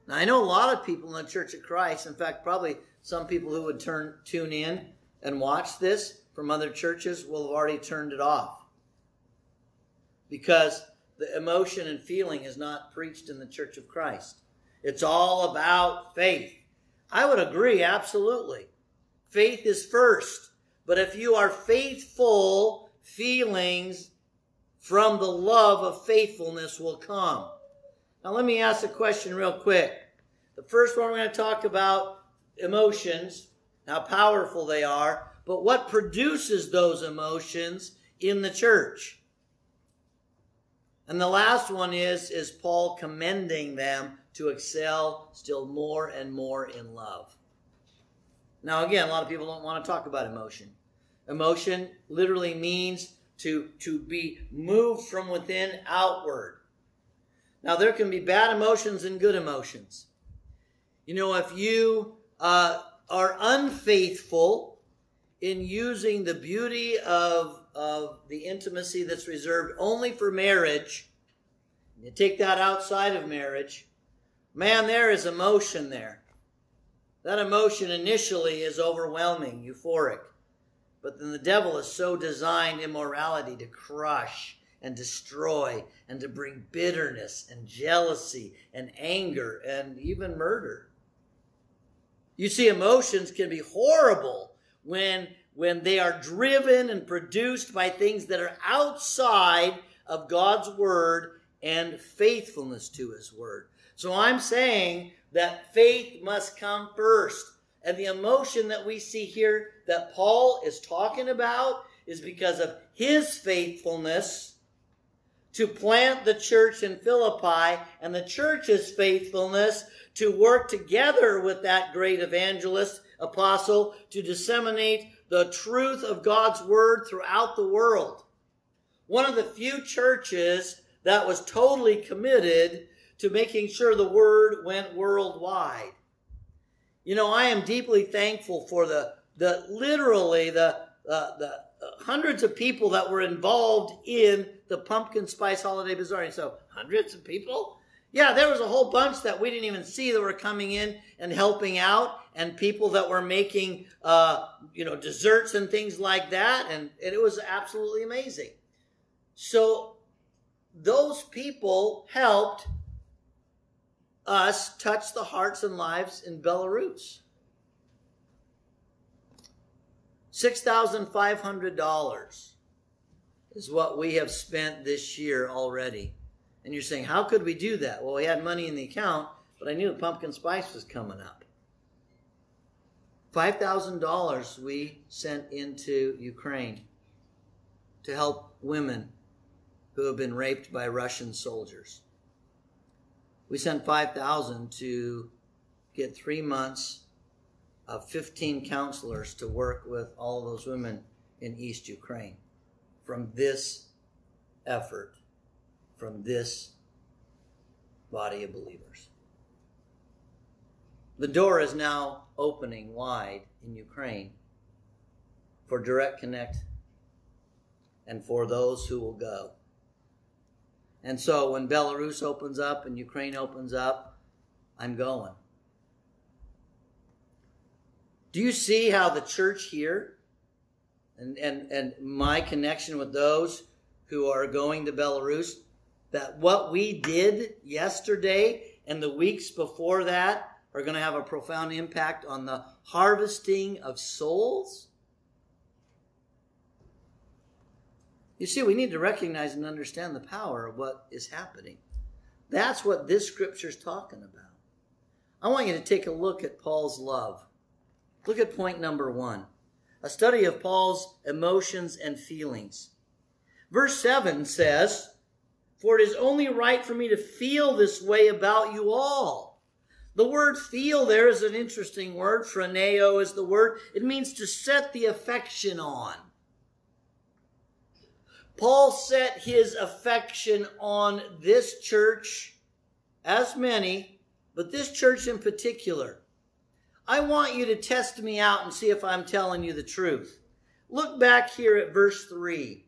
Now, 0.07 0.15
I 0.15 0.25
know 0.25 0.43
a 0.43 0.45
lot 0.45 0.73
of 0.73 0.85
people 0.85 1.15
in 1.15 1.25
the 1.25 1.31
Church 1.31 1.55
of 1.55 1.63
Christ, 1.63 2.05
in 2.05 2.13
fact, 2.13 2.43
probably 2.43 2.77
some 3.01 3.25
people 3.25 3.51
who 3.51 3.63
would 3.63 3.79
turn 3.79 4.15
tune 4.25 4.53
in 4.53 4.93
and 5.23 5.39
watch 5.39 5.79
this 5.79 6.21
from 6.33 6.51
other 6.51 6.69
churches 6.69 7.25
will 7.25 7.43
have 7.43 7.51
already 7.51 7.79
turned 7.79 8.13
it 8.13 8.21
off. 8.21 8.65
Because 10.29 10.85
the 11.17 11.35
emotion 11.35 11.87
and 11.87 11.99
feeling 11.99 12.43
is 12.43 12.57
not 12.57 12.93
preached 12.93 13.29
in 13.29 13.39
the 13.39 13.47
Church 13.47 13.77
of 13.77 13.87
Christ. 13.87 14.41
It's 14.83 15.03
all 15.03 15.51
about 15.51 16.13
faith. 16.13 16.53
I 17.11 17.25
would 17.25 17.39
agree, 17.39 17.83
absolutely. 17.83 18.67
Faith 19.29 19.65
is 19.65 19.85
first. 19.85 20.51
But 20.85 20.97
if 20.97 21.15
you 21.15 21.35
are 21.35 21.49
faithful, 21.49 22.89
feelings 23.01 24.11
from 24.79 25.19
the 25.19 25.25
love 25.25 25.83
of 25.83 26.05
faithfulness 26.05 26.79
will 26.79 26.97
come. 26.97 27.49
Now, 28.23 28.31
let 28.31 28.43
me 28.43 28.59
ask 28.59 28.83
a 28.83 28.89
question 28.89 29.35
real 29.35 29.53
quick. 29.53 29.93
The 30.55 30.63
first 30.63 30.97
one 30.97 31.07
we're 31.07 31.17
going 31.17 31.29
to 31.29 31.35
talk 31.35 31.63
about 31.63 32.23
emotions, 32.57 33.47
how 33.87 34.01
powerful 34.01 34.65
they 34.65 34.83
are, 34.83 35.31
but 35.45 35.63
what 35.63 35.89
produces 35.89 36.71
those 36.71 37.03
emotions 37.03 37.93
in 38.19 38.41
the 38.41 38.49
church? 38.49 39.19
And 41.07 41.19
the 41.19 41.27
last 41.27 41.69
one 41.69 41.93
is 41.93 42.31
is 42.31 42.51
Paul 42.51 42.95
commending 42.95 43.75
them 43.75 44.17
to 44.35 44.49
excel 44.49 45.29
still 45.33 45.65
more 45.65 46.07
and 46.07 46.31
more 46.31 46.65
in 46.65 46.95
love. 46.95 47.35
Now 48.63 48.85
again, 48.85 49.09
a 49.09 49.11
lot 49.11 49.23
of 49.23 49.29
people 49.29 49.45
don't 49.45 49.63
want 49.63 49.83
to 49.83 49.91
talk 49.91 50.05
about 50.05 50.27
emotion. 50.27 50.71
Emotion 51.27 51.89
literally 52.09 52.53
means 52.53 53.13
to, 53.39 53.69
to 53.79 53.99
be 53.99 54.39
moved 54.51 55.07
from 55.07 55.29
within 55.29 55.79
outward. 55.87 56.59
Now, 57.63 57.77
there 57.77 57.93
can 57.93 58.09
be 58.09 58.19
bad 58.19 58.55
emotions 58.55 59.05
and 59.05 59.19
good 59.19 59.35
emotions. 59.35 60.07
You 61.05 61.15
know, 61.15 61.35
if 61.35 61.57
you 61.57 62.17
uh, 62.39 62.81
are 63.09 63.37
unfaithful 63.39 64.79
in 65.41 65.61
using 65.61 66.23
the 66.23 66.33
beauty 66.33 66.97
of, 66.99 67.59
of 67.75 68.19
the 68.29 68.45
intimacy 68.45 69.03
that's 69.03 69.27
reserved 69.27 69.73
only 69.77 70.11
for 70.11 70.31
marriage, 70.31 71.09
you 72.01 72.11
take 72.11 72.37
that 72.37 72.57
outside 72.57 73.15
of 73.15 73.27
marriage, 73.27 73.87
man, 74.53 74.87
there 74.87 75.11
is 75.11 75.25
emotion 75.25 75.89
there. 75.89 76.23
That 77.23 77.39
emotion 77.39 77.91
initially 77.91 78.61
is 78.61 78.79
overwhelming, 78.79 79.63
euphoric. 79.63 80.19
But 81.01 81.19
then 81.19 81.31
the 81.31 81.39
devil 81.39 81.77
has 81.77 81.91
so 81.91 82.15
designed 82.15 82.79
immorality 82.79 83.55
to 83.57 83.65
crush 83.65 84.57
and 84.81 84.95
destroy 84.95 85.83
and 86.07 86.19
to 86.19 86.27
bring 86.27 86.67
bitterness 86.71 87.47
and 87.49 87.67
jealousy 87.67 88.53
and 88.73 88.91
anger 88.97 89.61
and 89.67 89.97
even 89.99 90.37
murder. 90.37 90.89
You 92.35 92.49
see, 92.49 92.67
emotions 92.67 93.31
can 93.31 93.49
be 93.49 93.59
horrible 93.59 94.51
when, 94.83 95.27
when 95.53 95.83
they 95.83 95.99
are 95.99 96.19
driven 96.21 96.89
and 96.89 97.05
produced 97.05 97.73
by 97.73 97.89
things 97.89 98.25
that 98.25 98.39
are 98.39 98.57
outside 98.65 99.75
of 100.07 100.29
God's 100.29 100.69
word 100.69 101.41
and 101.61 101.99
faithfulness 101.99 102.89
to 102.89 103.11
his 103.11 103.31
word. 103.33 103.67
So 103.95 104.13
I'm 104.13 104.39
saying 104.39 105.11
that 105.31 105.73
faith 105.73 106.23
must 106.23 106.59
come 106.59 106.89
first. 106.95 107.45
And 107.83 107.97
the 107.97 108.05
emotion 108.05 108.67
that 108.69 108.85
we 108.85 108.97
see 108.99 109.25
here 109.25 109.71
that 109.87 110.13
Paul 110.13 110.61
is 110.65 110.79
talking 110.79 111.29
about 111.29 111.85
is 112.07 112.21
because 112.21 112.59
of 112.59 112.75
his 112.93 113.37
faithfulness 113.37 114.52
to 115.53 115.67
plant 115.67 116.25
the 116.25 116.33
church 116.33 116.83
in 116.83 116.97
Philippi 116.97 117.81
and 118.01 118.13
the 118.13 118.25
church's 118.25 118.91
faithfulness 118.91 119.85
to 120.15 120.37
work 120.37 120.67
together 120.67 121.39
with 121.39 121.63
that 121.63 121.93
great 121.93 122.19
evangelist, 122.19 123.01
apostle, 123.19 123.95
to 124.09 124.21
disseminate 124.21 125.07
the 125.29 125.51
truth 125.51 126.03
of 126.03 126.23
God's 126.23 126.61
word 126.63 127.05
throughout 127.07 127.55
the 127.55 127.67
world. 127.67 128.23
One 129.07 129.25
of 129.25 129.35
the 129.35 129.43
few 129.43 129.83
churches 129.83 130.81
that 131.03 131.25
was 131.25 131.45
totally 131.45 131.97
committed 131.97 132.87
to 133.19 133.29
making 133.29 133.67
sure 133.67 133.95
the 133.95 134.07
word 134.07 134.65
went 134.65 134.95
worldwide. 134.95 135.91
You 137.03 137.15
know, 137.15 137.33
I 137.33 137.45
am 137.45 137.65
deeply 137.65 138.03
thankful 138.03 138.67
for 138.67 138.85
the, 138.85 139.13
the 139.37 139.65
literally 139.69 140.49
the, 140.49 140.77
uh, 141.09 141.37
the 141.37 141.63
hundreds 141.99 142.43
of 142.43 142.55
people 142.55 142.89
that 142.89 143.09
were 143.09 143.21
involved 143.21 144.07
in 144.07 144.47
the 144.67 144.77
pumpkin 144.77 145.27
spice 145.27 145.63
holiday 145.63 145.95
bazaar. 145.95 146.23
And 146.23 146.33
so 146.33 146.55
hundreds 146.69 147.13
of 147.13 147.23
people? 147.23 147.79
Yeah, 148.11 148.33
there 148.33 148.49
was 148.49 148.59
a 148.59 148.67
whole 148.67 148.91
bunch 148.91 149.23
that 149.23 149.39
we 149.39 149.49
didn't 149.49 149.65
even 149.65 149.83
see 149.83 150.11
that 150.11 150.21
were 150.21 150.33
coming 150.33 150.71
in 150.73 150.97
and 151.17 151.31
helping 151.31 151.79
out 151.79 152.19
and 152.35 152.55
people 152.55 152.89
that 152.89 153.09
were 153.09 153.21
making, 153.21 153.85
uh, 154.03 154.47
you 154.73 154.85
know, 154.85 154.95
desserts 154.95 155.55
and 155.55 155.69
things 155.69 155.99
like 155.99 156.29
that. 156.29 156.67
And, 156.69 156.91
and 157.03 157.13
it 157.13 157.21
was 157.21 157.39
absolutely 157.39 158.03
amazing. 158.03 158.49
So 159.35 159.97
those 160.75 161.23
people 161.23 162.07
helped 162.11 162.67
us 164.25 164.77
touch 164.77 165.13
the 165.13 165.23
hearts 165.23 165.63
and 165.63 165.77
lives 165.77 166.23
in 166.25 166.41
Belarus. 166.41 167.19
$6,500 170.33 172.49
is 173.55 173.71
what 173.71 173.97
we 173.99 174.15
have 174.15 174.31
spent 174.31 174.83
this 174.83 175.19
year 175.19 175.47
already. 175.47 176.15
And 176.65 176.73
you're 176.73 176.81
saying, 176.81 177.05
how 177.05 177.23
could 177.23 177.43
we 177.43 177.53
do 177.53 177.77
that? 177.77 178.03
Well, 178.03 178.15
we 178.15 178.25
had 178.25 178.43
money 178.43 178.67
in 178.67 178.75
the 178.75 178.85
account, 178.85 179.29
but 179.59 179.69
I 179.69 179.73
knew 179.73 179.89
the 179.89 179.99
pumpkin 179.99 180.33
spice 180.33 180.73
was 180.73 180.83
coming 180.83 181.21
up. 181.21 181.45
$5,000 183.31 184.59
we 184.59 185.03
sent 185.07 185.51
into 185.51 186.17
Ukraine 186.19 186.81
to 188.03 188.15
help 188.15 188.55
women 188.61 189.09
who 189.93 190.05
have 190.05 190.17
been 190.17 190.33
raped 190.33 190.73
by 190.73 190.87
Russian 190.87 191.31
soldiers. 191.33 192.01
We 193.49 193.59
sent 193.59 193.85
5,000 193.85 194.71
to 194.73 195.29
get 195.93 196.15
three 196.15 196.41
months 196.41 197.01
of 197.87 198.09
15 198.09 198.67
counselors 198.67 199.33
to 199.35 199.47
work 199.47 199.83
with 199.85 200.09
all 200.17 200.43
those 200.43 200.65
women 200.65 201.03
in 201.41 201.57
East 201.57 201.87
Ukraine 201.87 202.37
from 203.03 203.31
this 203.33 203.87
effort, 204.65 205.15
from 205.95 206.23
this 206.23 206.71
body 208.11 208.43
of 208.43 208.53
believers. 208.53 209.09
The 211.19 211.27
door 211.27 211.59
is 211.59 211.75
now 211.75 212.23
opening 212.37 212.93
wide 212.93 213.41
in 213.65 213.75
Ukraine 213.75 214.31
for 215.67 215.79
Direct 215.79 216.19
Connect 216.19 216.57
and 218.07 218.23
for 218.23 218.45
those 218.45 218.87
who 218.87 218.99
will 218.99 219.13
go. 219.13 219.51
And 221.03 221.19
so 221.19 221.51
when 221.51 221.67
Belarus 221.67 222.23
opens 222.23 222.59
up 222.59 222.85
and 222.85 222.97
Ukraine 222.97 223.35
opens 223.35 223.73
up, 223.73 224.17
I'm 224.79 224.95
going. 224.95 225.33
Do 228.33 228.41
you 228.41 228.51
see 228.51 228.89
how 228.89 229.09
the 229.09 229.21
church 229.21 229.65
here 229.65 230.17
and, 231.19 231.37
and, 231.37 231.71
and 231.71 231.93
my 232.01 232.41
connection 232.41 232.97
with 232.97 233.13
those 233.13 233.63
who 234.07 234.25
are 234.25 234.47
going 234.47 234.85
to 234.85 234.91
Belarus, 234.91 235.53
that 236.11 236.39
what 236.39 236.71
we 236.71 236.99
did 236.99 237.53
yesterday 237.63 238.63
and 238.87 239.01
the 239.01 239.13
weeks 239.13 239.51
before 239.51 240.03
that 240.05 240.49
are 240.73 240.81
going 240.81 240.95
to 240.95 240.99
have 240.99 241.13
a 241.13 241.21
profound 241.21 241.71
impact 241.71 242.25
on 242.25 242.45
the 242.45 242.65
harvesting 242.81 243.79
of 243.81 243.99
souls? 243.99 244.87
You 248.39 248.47
see, 248.47 248.63
we 248.63 248.73
need 248.73 248.91
to 248.91 248.99
recognize 248.99 249.53
and 249.53 249.63
understand 249.63 250.15
the 250.15 250.19
power 250.19 250.65
of 250.65 250.77
what 250.77 251.05
is 251.11 251.27
happening. 251.27 251.77
That's 252.49 252.83
what 252.83 253.07
this 253.07 253.27
scripture 253.27 253.69
is 253.69 253.75
talking 253.75 254.23
about. 254.23 254.51
I 255.39 255.49
want 255.49 255.67
you 255.67 255.73
to 255.73 255.79
take 255.79 256.07
a 256.07 256.11
look 256.11 256.43
at 256.43 256.59
Paul's 256.59 256.99
love. 256.99 257.43
Look 258.25 258.39
at 258.39 258.55
point 258.55 258.79
number 258.79 259.11
one 259.11 259.45
a 260.01 260.09
study 260.09 260.43
of 260.43 260.61
Paul's 260.61 261.19
emotions 261.25 261.95
and 261.95 262.19
feelings. 262.19 262.89
Verse 263.71 263.99
7 263.99 264.43
says, 264.45 265.09
For 265.77 265.97
it 265.97 266.03
is 266.03 266.15
only 266.15 266.49
right 266.49 266.83
for 266.85 266.93
me 266.93 267.07
to 267.07 267.17
feel 267.17 267.73
this 267.73 268.01
way 268.01 268.27
about 268.27 268.73
you 268.73 268.91
all. 268.91 269.61
The 270.15 270.27
word 270.27 270.57
feel 270.57 271.05
there 271.05 271.27
is 271.27 271.41
an 271.41 271.55
interesting 271.55 272.13
word. 272.13 272.43
Phroneo 272.43 273.21
is 273.21 273.33
the 273.33 273.45
word. 273.45 273.79
It 273.95 274.03
means 274.03 274.33
to 274.33 274.45
set 274.45 274.93
the 274.93 275.05
affection 275.05 275.79
on. 275.79 276.15
Paul 278.57 278.91
set 278.91 279.39
his 279.39 279.73
affection 279.73 280.67
on 280.79 281.21
this 281.41 281.79
church, 281.79 282.59
as 283.25 283.55
many, 283.55 284.19
but 284.53 284.71
this 284.71 284.91
church 284.91 285.27
in 285.27 285.39
particular. 285.39 286.22
I 287.07 287.19
want 287.19 287.55
you 287.55 287.65
to 287.65 287.75
test 287.75 288.21
me 288.21 288.39
out 288.39 288.63
and 288.63 288.73
see 288.73 288.89
if 288.89 289.03
I'm 289.03 289.25
telling 289.25 289.63
you 289.63 289.73
the 289.73 289.83
truth. 289.83 290.39
Look 290.89 291.19
back 291.19 291.51
here 291.51 291.77
at 291.77 291.93
verse 291.93 292.25
3. 292.25 292.85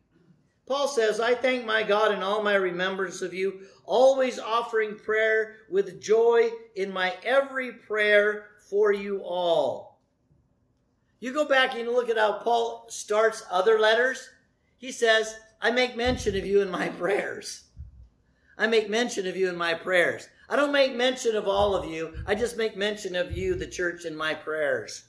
Paul 0.68 0.88
says, 0.88 1.20
I 1.20 1.36
thank 1.36 1.66
my 1.66 1.84
God 1.84 2.12
in 2.12 2.24
all 2.24 2.42
my 2.42 2.56
remembrance 2.56 3.22
of 3.22 3.34
you, 3.34 3.62
always 3.84 4.40
offering 4.40 4.96
prayer 4.96 5.58
with 5.70 6.02
joy 6.02 6.50
in 6.76 6.92
my 6.92 7.16
every 7.24 7.72
prayer 7.72 8.48
for 8.70 8.92
you 8.92 9.22
all. 9.24 10.00
You 11.20 11.34
go 11.34 11.46
back 11.46 11.76
and 11.76 11.90
look 11.90 12.10
at 12.10 12.18
how 12.18 12.40
Paul 12.40 12.86
starts 12.90 13.44
other 13.52 13.80
letters. 13.80 14.30
He 14.78 14.92
says, 14.92 15.36
I 15.62 15.72
make 15.72 15.96
mention 15.96 16.36
of 16.36 16.46
you 16.46 16.62
in 16.62 16.70
my 16.70 16.90
prayers. 17.00 17.66
I 18.58 18.68
make 18.68 18.90
mention 18.90 19.28
of 19.28 19.36
you 19.36 19.50
in 19.50 19.56
my 19.56 19.74
prayers. 19.74 20.30
I 20.50 20.56
don't 20.56 20.72
make 20.72 20.96
mention 20.96 21.36
of 21.36 21.48
all 21.48 21.76
of 21.76 21.90
you. 21.90 22.14
I 22.26 22.36
just 22.36 22.58
make 22.58 22.78
mention 22.78 23.16
of 23.16 23.36
you, 23.36 23.56
the 23.56 23.68
church, 23.68 24.06
in 24.06 24.16
my 24.16 24.34
prayers. 24.34 25.06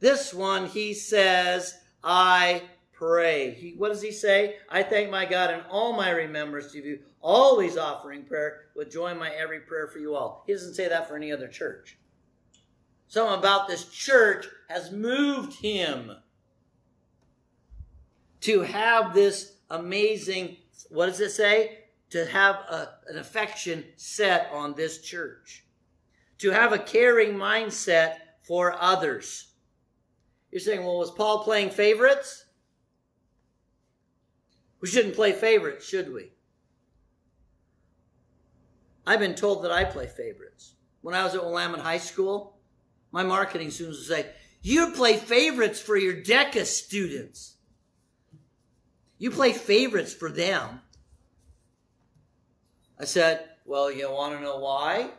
This 0.00 0.32
one, 0.32 0.66
he 0.66 0.94
says, 0.94 1.76
I 2.02 2.62
pray. 2.92 3.54
He, 3.54 3.74
what 3.76 3.88
does 3.88 4.02
he 4.02 4.12
say? 4.12 4.56
I 4.68 4.82
thank 4.82 5.10
my 5.10 5.24
God 5.24 5.52
in 5.52 5.60
all 5.70 5.92
my 5.92 6.10
remembrance 6.10 6.74
of 6.74 6.84
you, 6.84 7.00
always 7.20 7.76
offering 7.76 8.24
prayer 8.24 8.66
with 8.76 8.92
joy 8.92 9.08
in 9.08 9.18
my 9.18 9.30
every 9.30 9.60
prayer 9.60 9.88
for 9.88 9.98
you 9.98 10.14
all. 10.14 10.44
He 10.46 10.52
doesn't 10.52 10.74
say 10.74 10.88
that 10.88 11.08
for 11.08 11.16
any 11.16 11.32
other 11.32 11.48
church. 11.48 11.98
Something 13.08 13.38
about 13.38 13.68
this 13.68 13.88
church 13.88 14.46
has 14.68 14.90
moved 14.90 15.60
him 15.60 16.12
to 18.40 18.60
have 18.60 19.14
this 19.14 19.56
amazing, 19.70 20.56
what 20.90 21.06
does 21.06 21.20
it 21.20 21.30
say? 21.30 21.83
To 22.14 22.24
have 22.26 22.54
a, 22.70 22.90
an 23.08 23.18
affection 23.18 23.82
set 23.96 24.48
on 24.52 24.74
this 24.74 25.00
church, 25.00 25.64
to 26.38 26.50
have 26.50 26.72
a 26.72 26.78
caring 26.78 27.32
mindset 27.32 28.18
for 28.46 28.72
others. 28.80 29.50
You're 30.52 30.60
saying, 30.60 30.84
well, 30.84 30.98
was 30.98 31.10
Paul 31.10 31.42
playing 31.42 31.70
favorites? 31.70 32.44
We 34.80 34.86
shouldn't 34.86 35.16
play 35.16 35.32
favorites, 35.32 35.88
should 35.88 36.14
we? 36.14 36.30
I've 39.04 39.18
been 39.18 39.34
told 39.34 39.64
that 39.64 39.72
I 39.72 39.82
play 39.82 40.06
favorites. 40.06 40.74
When 41.00 41.16
I 41.16 41.24
was 41.24 41.34
at 41.34 41.42
Willamette 41.42 41.80
High 41.80 41.98
School, 41.98 42.58
my 43.10 43.24
marketing 43.24 43.72
students 43.72 44.08
would 44.08 44.18
say, 44.18 44.30
You 44.62 44.92
play 44.92 45.16
favorites 45.16 45.80
for 45.80 45.96
your 45.96 46.14
DECA 46.22 46.64
students. 46.64 47.56
You 49.18 49.32
play 49.32 49.52
favorites 49.52 50.14
for 50.14 50.30
them. 50.30 50.80
I 52.98 53.04
said, 53.04 53.48
Well, 53.64 53.90
you 53.90 54.10
want 54.10 54.34
to 54.34 54.42
know 54.42 54.58
why? 54.58 55.10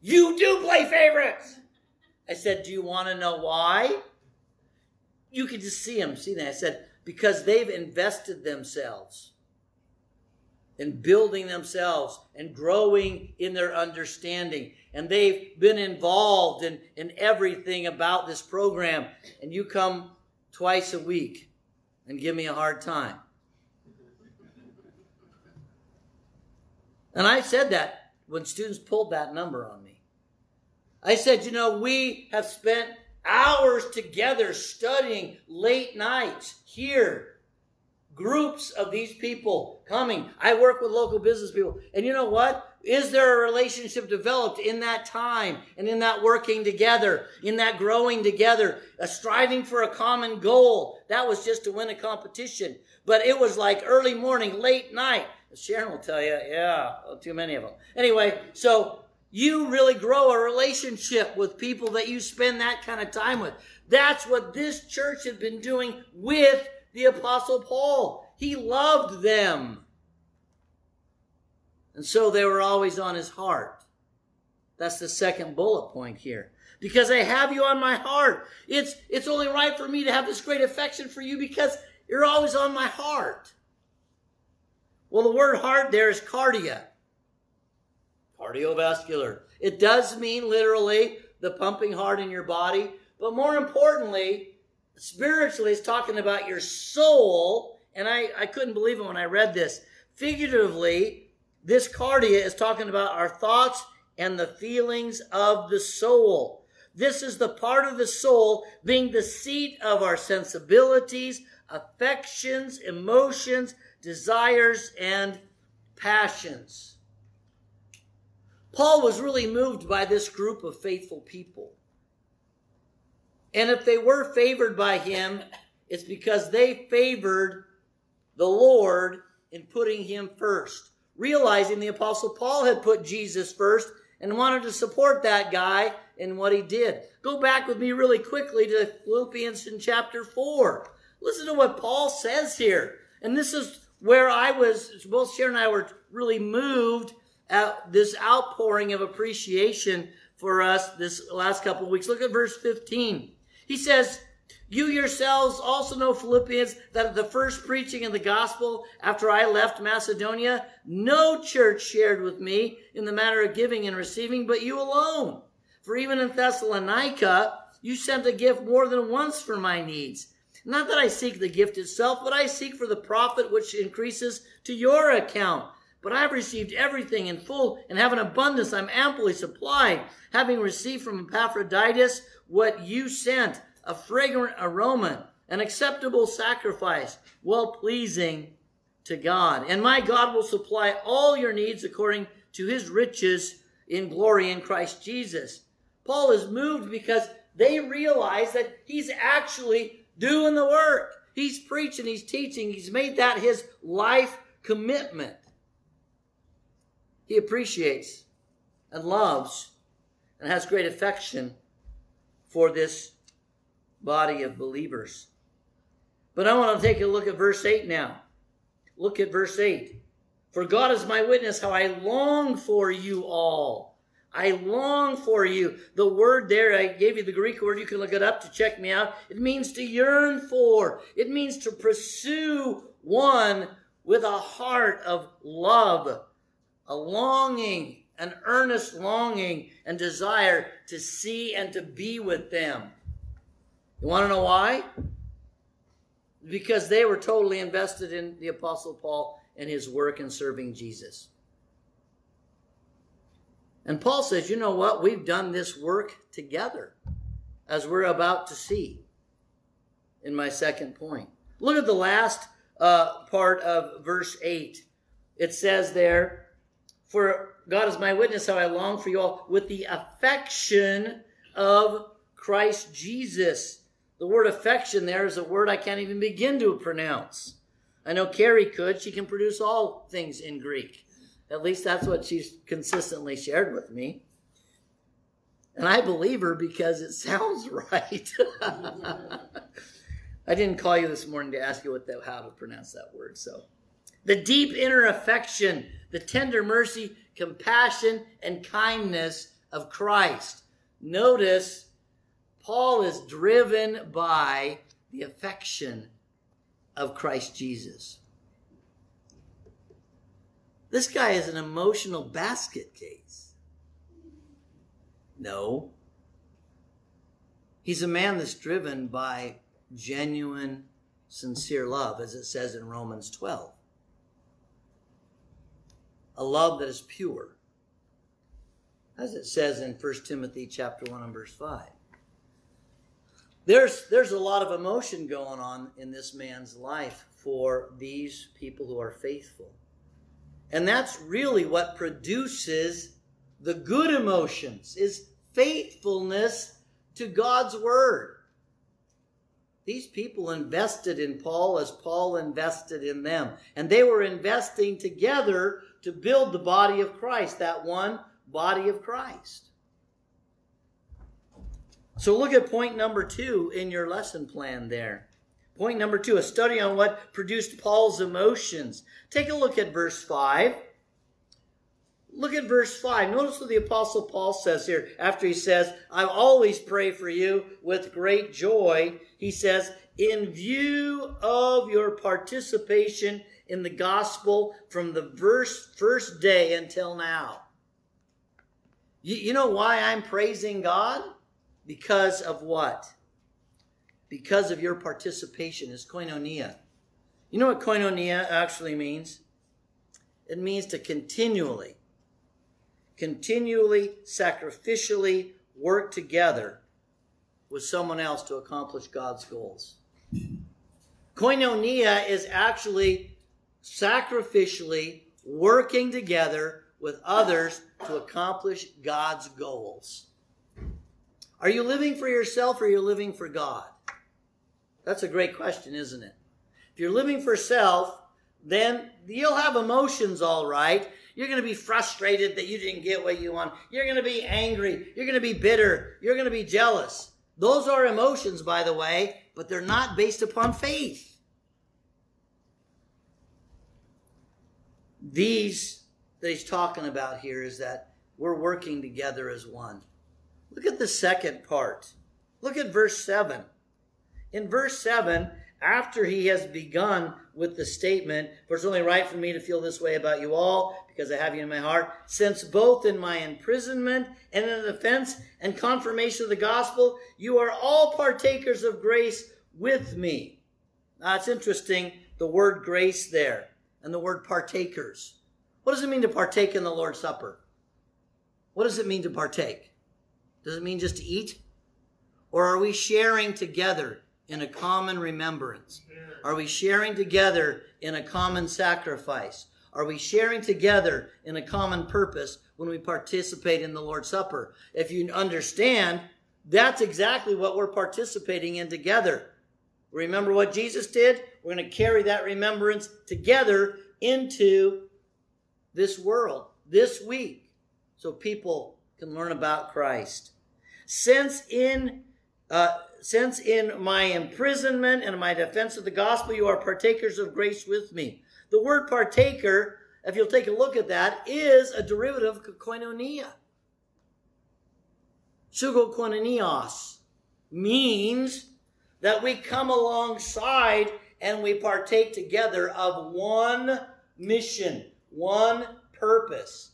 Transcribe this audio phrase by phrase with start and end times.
[0.00, 1.56] You do play favorites.
[2.28, 3.96] I said, Do you want to know why?
[5.30, 6.48] You could just see them, see that.
[6.48, 9.32] I said, Because they've invested themselves
[10.80, 14.72] in building themselves and growing in their understanding.
[14.94, 19.04] And they've been involved in, in everything about this program.
[19.42, 20.12] And you come
[20.52, 21.52] twice a week
[22.08, 23.16] and give me a hard time.
[27.20, 30.00] And I said that when students pulled that number on me.
[31.02, 32.88] I said, you know, we have spent
[33.26, 37.40] hours together studying late nights here.
[38.14, 40.30] Groups of these people coming.
[40.40, 41.78] I work with local business people.
[41.92, 42.66] And you know what?
[42.82, 47.76] Is there a relationship developed in that time and in that working together, in that
[47.76, 50.98] growing together, a striving for a common goal?
[51.10, 52.76] That was just to win a competition.
[53.04, 55.26] But it was like early morning, late night.
[55.54, 57.72] Sharon will tell you, yeah, too many of them.
[57.96, 63.10] Anyway, so you really grow a relationship with people that you spend that kind of
[63.10, 63.54] time with.
[63.88, 68.26] That's what this church had been doing with the Apostle Paul.
[68.36, 69.84] He loved them.
[71.94, 73.84] And so they were always on his heart.
[74.78, 76.52] That's the second bullet point here.
[76.80, 78.46] Because I have you on my heart.
[78.66, 81.76] It's, it's only right for me to have this great affection for you because
[82.08, 83.52] you're always on my heart.
[85.10, 86.82] Well, the word heart there is cardia.
[88.38, 89.40] Cardiovascular.
[89.58, 94.52] It does mean literally the pumping heart in your body, but more importantly,
[94.96, 97.78] spiritually, it's talking about your soul.
[97.94, 99.80] And I, I couldn't believe it when I read this.
[100.14, 101.30] Figuratively,
[101.64, 103.84] this cardia is talking about our thoughts
[104.16, 106.64] and the feelings of the soul.
[106.94, 113.74] This is the part of the soul being the seat of our sensibilities, affections, emotions,
[114.02, 115.38] desires, and
[115.96, 116.96] passions.
[118.72, 121.72] Paul was really moved by this group of faithful people.
[123.52, 125.42] And if they were favored by him,
[125.88, 127.64] it's because they favored
[128.36, 134.36] the Lord in putting him first, realizing the Apostle Paul had put Jesus first and
[134.36, 137.02] wanted to support that guy in what he did.
[137.22, 140.86] Go back with me really quickly to Philippians in chapter 4.
[141.20, 142.98] Listen to what Paul says here.
[143.22, 147.14] And this is where I was, both Sharon and I were really moved
[147.48, 152.08] at this outpouring of appreciation for us this last couple of weeks.
[152.08, 153.32] Look at verse 15.
[153.66, 154.20] He says,
[154.68, 159.46] You yourselves also know, Philippians, that at the first preaching of the gospel after I
[159.46, 164.62] left Macedonia, no church shared with me in the matter of giving and receiving, but
[164.62, 165.42] you alone.
[165.82, 170.28] For even in Thessalonica, you sent a gift more than once for my needs.
[170.64, 174.42] Not that I seek the gift itself, but I seek for the profit which increases
[174.64, 175.70] to your account.
[176.02, 178.72] But I have received everything in full and have an abundance.
[178.72, 186.26] I'm amply supplied, having received from Epaphroditus what you sent, a fragrant aroma, an acceptable
[186.26, 188.54] sacrifice, well pleasing
[189.04, 189.66] to God.
[189.68, 194.60] And my God will supply all your needs according to his riches in glory in
[194.60, 195.62] Christ Jesus.
[196.04, 201.14] Paul is moved because they realize that he's actually doing the work.
[201.34, 205.36] He's preaching, he's teaching, he's made that his life commitment.
[207.26, 208.24] He appreciates
[208.90, 209.70] and loves
[210.40, 211.54] and has great affection
[212.48, 213.12] for this
[214.02, 215.28] body of believers.
[216.34, 218.22] But I want to take a look at verse 8 now.
[218.96, 219.96] Look at verse 8.
[220.52, 223.89] For God is my witness how I long for you all.
[224.32, 225.78] I long for you.
[225.96, 227.78] The word there, I gave you the Greek word.
[227.78, 229.14] You can look it up to check me out.
[229.28, 231.02] It means to yearn for.
[231.16, 233.68] It means to pursue one
[234.04, 236.22] with a heart of love,
[236.86, 242.82] a longing, an earnest longing and desire to see and to be with them.
[244.00, 244.84] You want to know why?
[246.48, 251.28] Because they were totally invested in the Apostle Paul and his work in serving Jesus.
[253.84, 255.02] And Paul says, you know what?
[255.02, 256.94] We've done this work together,
[257.68, 259.04] as we're about to see
[260.22, 261.28] in my second point.
[261.58, 264.84] Look at the last uh, part of verse 8.
[265.36, 266.46] It says there,
[267.08, 271.22] For God is my witness how I long for you all with the affection
[271.54, 273.82] of Christ Jesus.
[274.18, 277.54] The word affection there is a word I can't even begin to pronounce.
[278.04, 279.00] I know Carrie could.
[279.00, 281.06] She can produce all things in Greek.
[281.50, 284.22] At least that's what she's consistently shared with me.
[285.74, 288.32] And I believe her because it sounds right.
[290.46, 293.10] I didn't call you this morning to ask you what the, how to pronounce that
[293.14, 293.36] word.
[293.38, 293.62] So,
[294.24, 300.64] the deep inner affection, the tender mercy, compassion, and kindness of Christ.
[301.00, 301.86] Notice
[302.62, 304.78] Paul is driven by
[305.10, 306.08] the affection
[306.96, 308.19] of Christ Jesus.
[310.90, 313.52] This guy is an emotional basket case.
[315.38, 315.90] No.
[317.82, 319.56] He's a man that's driven by
[319.94, 320.84] genuine,
[321.28, 323.72] sincere love, as it says in Romans 12.
[326.36, 327.56] A love that is pure,
[329.18, 331.82] as it says in 1 Timothy chapter 1 and verse 5.
[333.66, 338.86] There's, there's a lot of emotion going on in this man's life for these people
[338.86, 339.70] who are faithful.
[340.72, 343.16] And that's really what produces
[343.60, 346.78] the good emotions is faithfulness
[347.16, 348.36] to God's word.
[349.84, 353.50] These people invested in Paul as Paul invested in them.
[353.74, 359.02] And they were investing together to build the body of Christ, that one body of
[359.02, 359.70] Christ.
[362.18, 365.26] So look at point number two in your lesson plan there.
[365.76, 369.02] Point number two, a study on what produced Paul's emotions.
[369.30, 370.74] Take a look at verse 5.
[372.32, 373.30] Look at verse 5.
[373.30, 377.64] Notice what the Apostle Paul says here after he says, I always pray for you
[377.82, 379.14] with great joy.
[379.38, 386.74] He says, in view of your participation in the gospel from the verse, first day
[386.74, 387.62] until now.
[389.22, 391.22] You, you know why I'm praising God?
[391.86, 393.06] Because of what?
[394.30, 396.76] Because of your participation is koinonia.
[397.50, 399.40] You know what koinonia actually means?
[400.46, 401.96] It means to continually,
[403.16, 406.80] continually, sacrificially work together
[407.68, 409.96] with someone else to accomplish God's goals.
[411.34, 413.36] Koinonia is actually
[413.82, 420.26] sacrificially working together with others to accomplish God's goals.
[421.60, 423.84] Are you living for yourself or are you living for God?
[425.04, 426.34] That's a great question, isn't it?
[426.92, 428.20] If you're living for self,
[428.64, 431.08] then you'll have emotions all right.
[431.34, 433.72] You're going to be frustrated that you didn't get what you want.
[433.90, 435.12] You're going to be angry.
[435.16, 436.18] You're going to be bitter.
[436.20, 437.30] You're going to be jealous.
[437.56, 441.36] Those are emotions, by the way, but they're not based upon faith.
[445.22, 446.04] These
[446.40, 450.00] that he's talking about here is that we're working together as one.
[450.70, 452.14] Look at the second part.
[452.62, 453.62] Look at verse 7.
[454.52, 455.50] In verse 7,
[455.82, 459.80] after he has begun with the statement, For it's only right for me to feel
[459.80, 463.18] this way about you all, because I have you in my heart, since both in
[463.18, 468.82] my imprisonment and in the defense and confirmation of the gospel, you are all partakers
[468.82, 470.62] of grace with me.
[471.20, 473.68] Now it's interesting, the word grace there
[474.02, 475.40] and the word partakers.
[475.82, 477.60] What does it mean to partake in the Lord's Supper?
[478.74, 479.92] What does it mean to partake?
[480.64, 481.60] Does it mean just to eat?
[482.52, 486.02] Or are we sharing together in a common remembrance?
[486.44, 489.66] Are we sharing together in a common sacrifice?
[489.92, 494.74] Are we sharing together in a common purpose when we participate in the Lord's Supper?
[494.92, 496.20] If you understand,
[496.64, 499.50] that's exactly what we're participating in together.
[500.12, 501.42] Remember what Jesus did?
[501.62, 505.08] We're going to carry that remembrance together into
[505.94, 507.70] this world this week
[508.16, 510.52] so people can learn about Christ.
[511.06, 512.24] Since in
[512.70, 517.38] uh, since in my imprisonment and in my defense of the gospel you are partakers
[517.38, 518.42] of grace with me.
[518.70, 523.46] The word partaker, if you'll take a look at that, is a derivative of koinonia.
[525.72, 527.18] Sugo koinonios
[527.70, 528.70] means
[529.20, 534.00] that we come alongside and we partake together of one
[534.36, 536.92] mission, one purpose.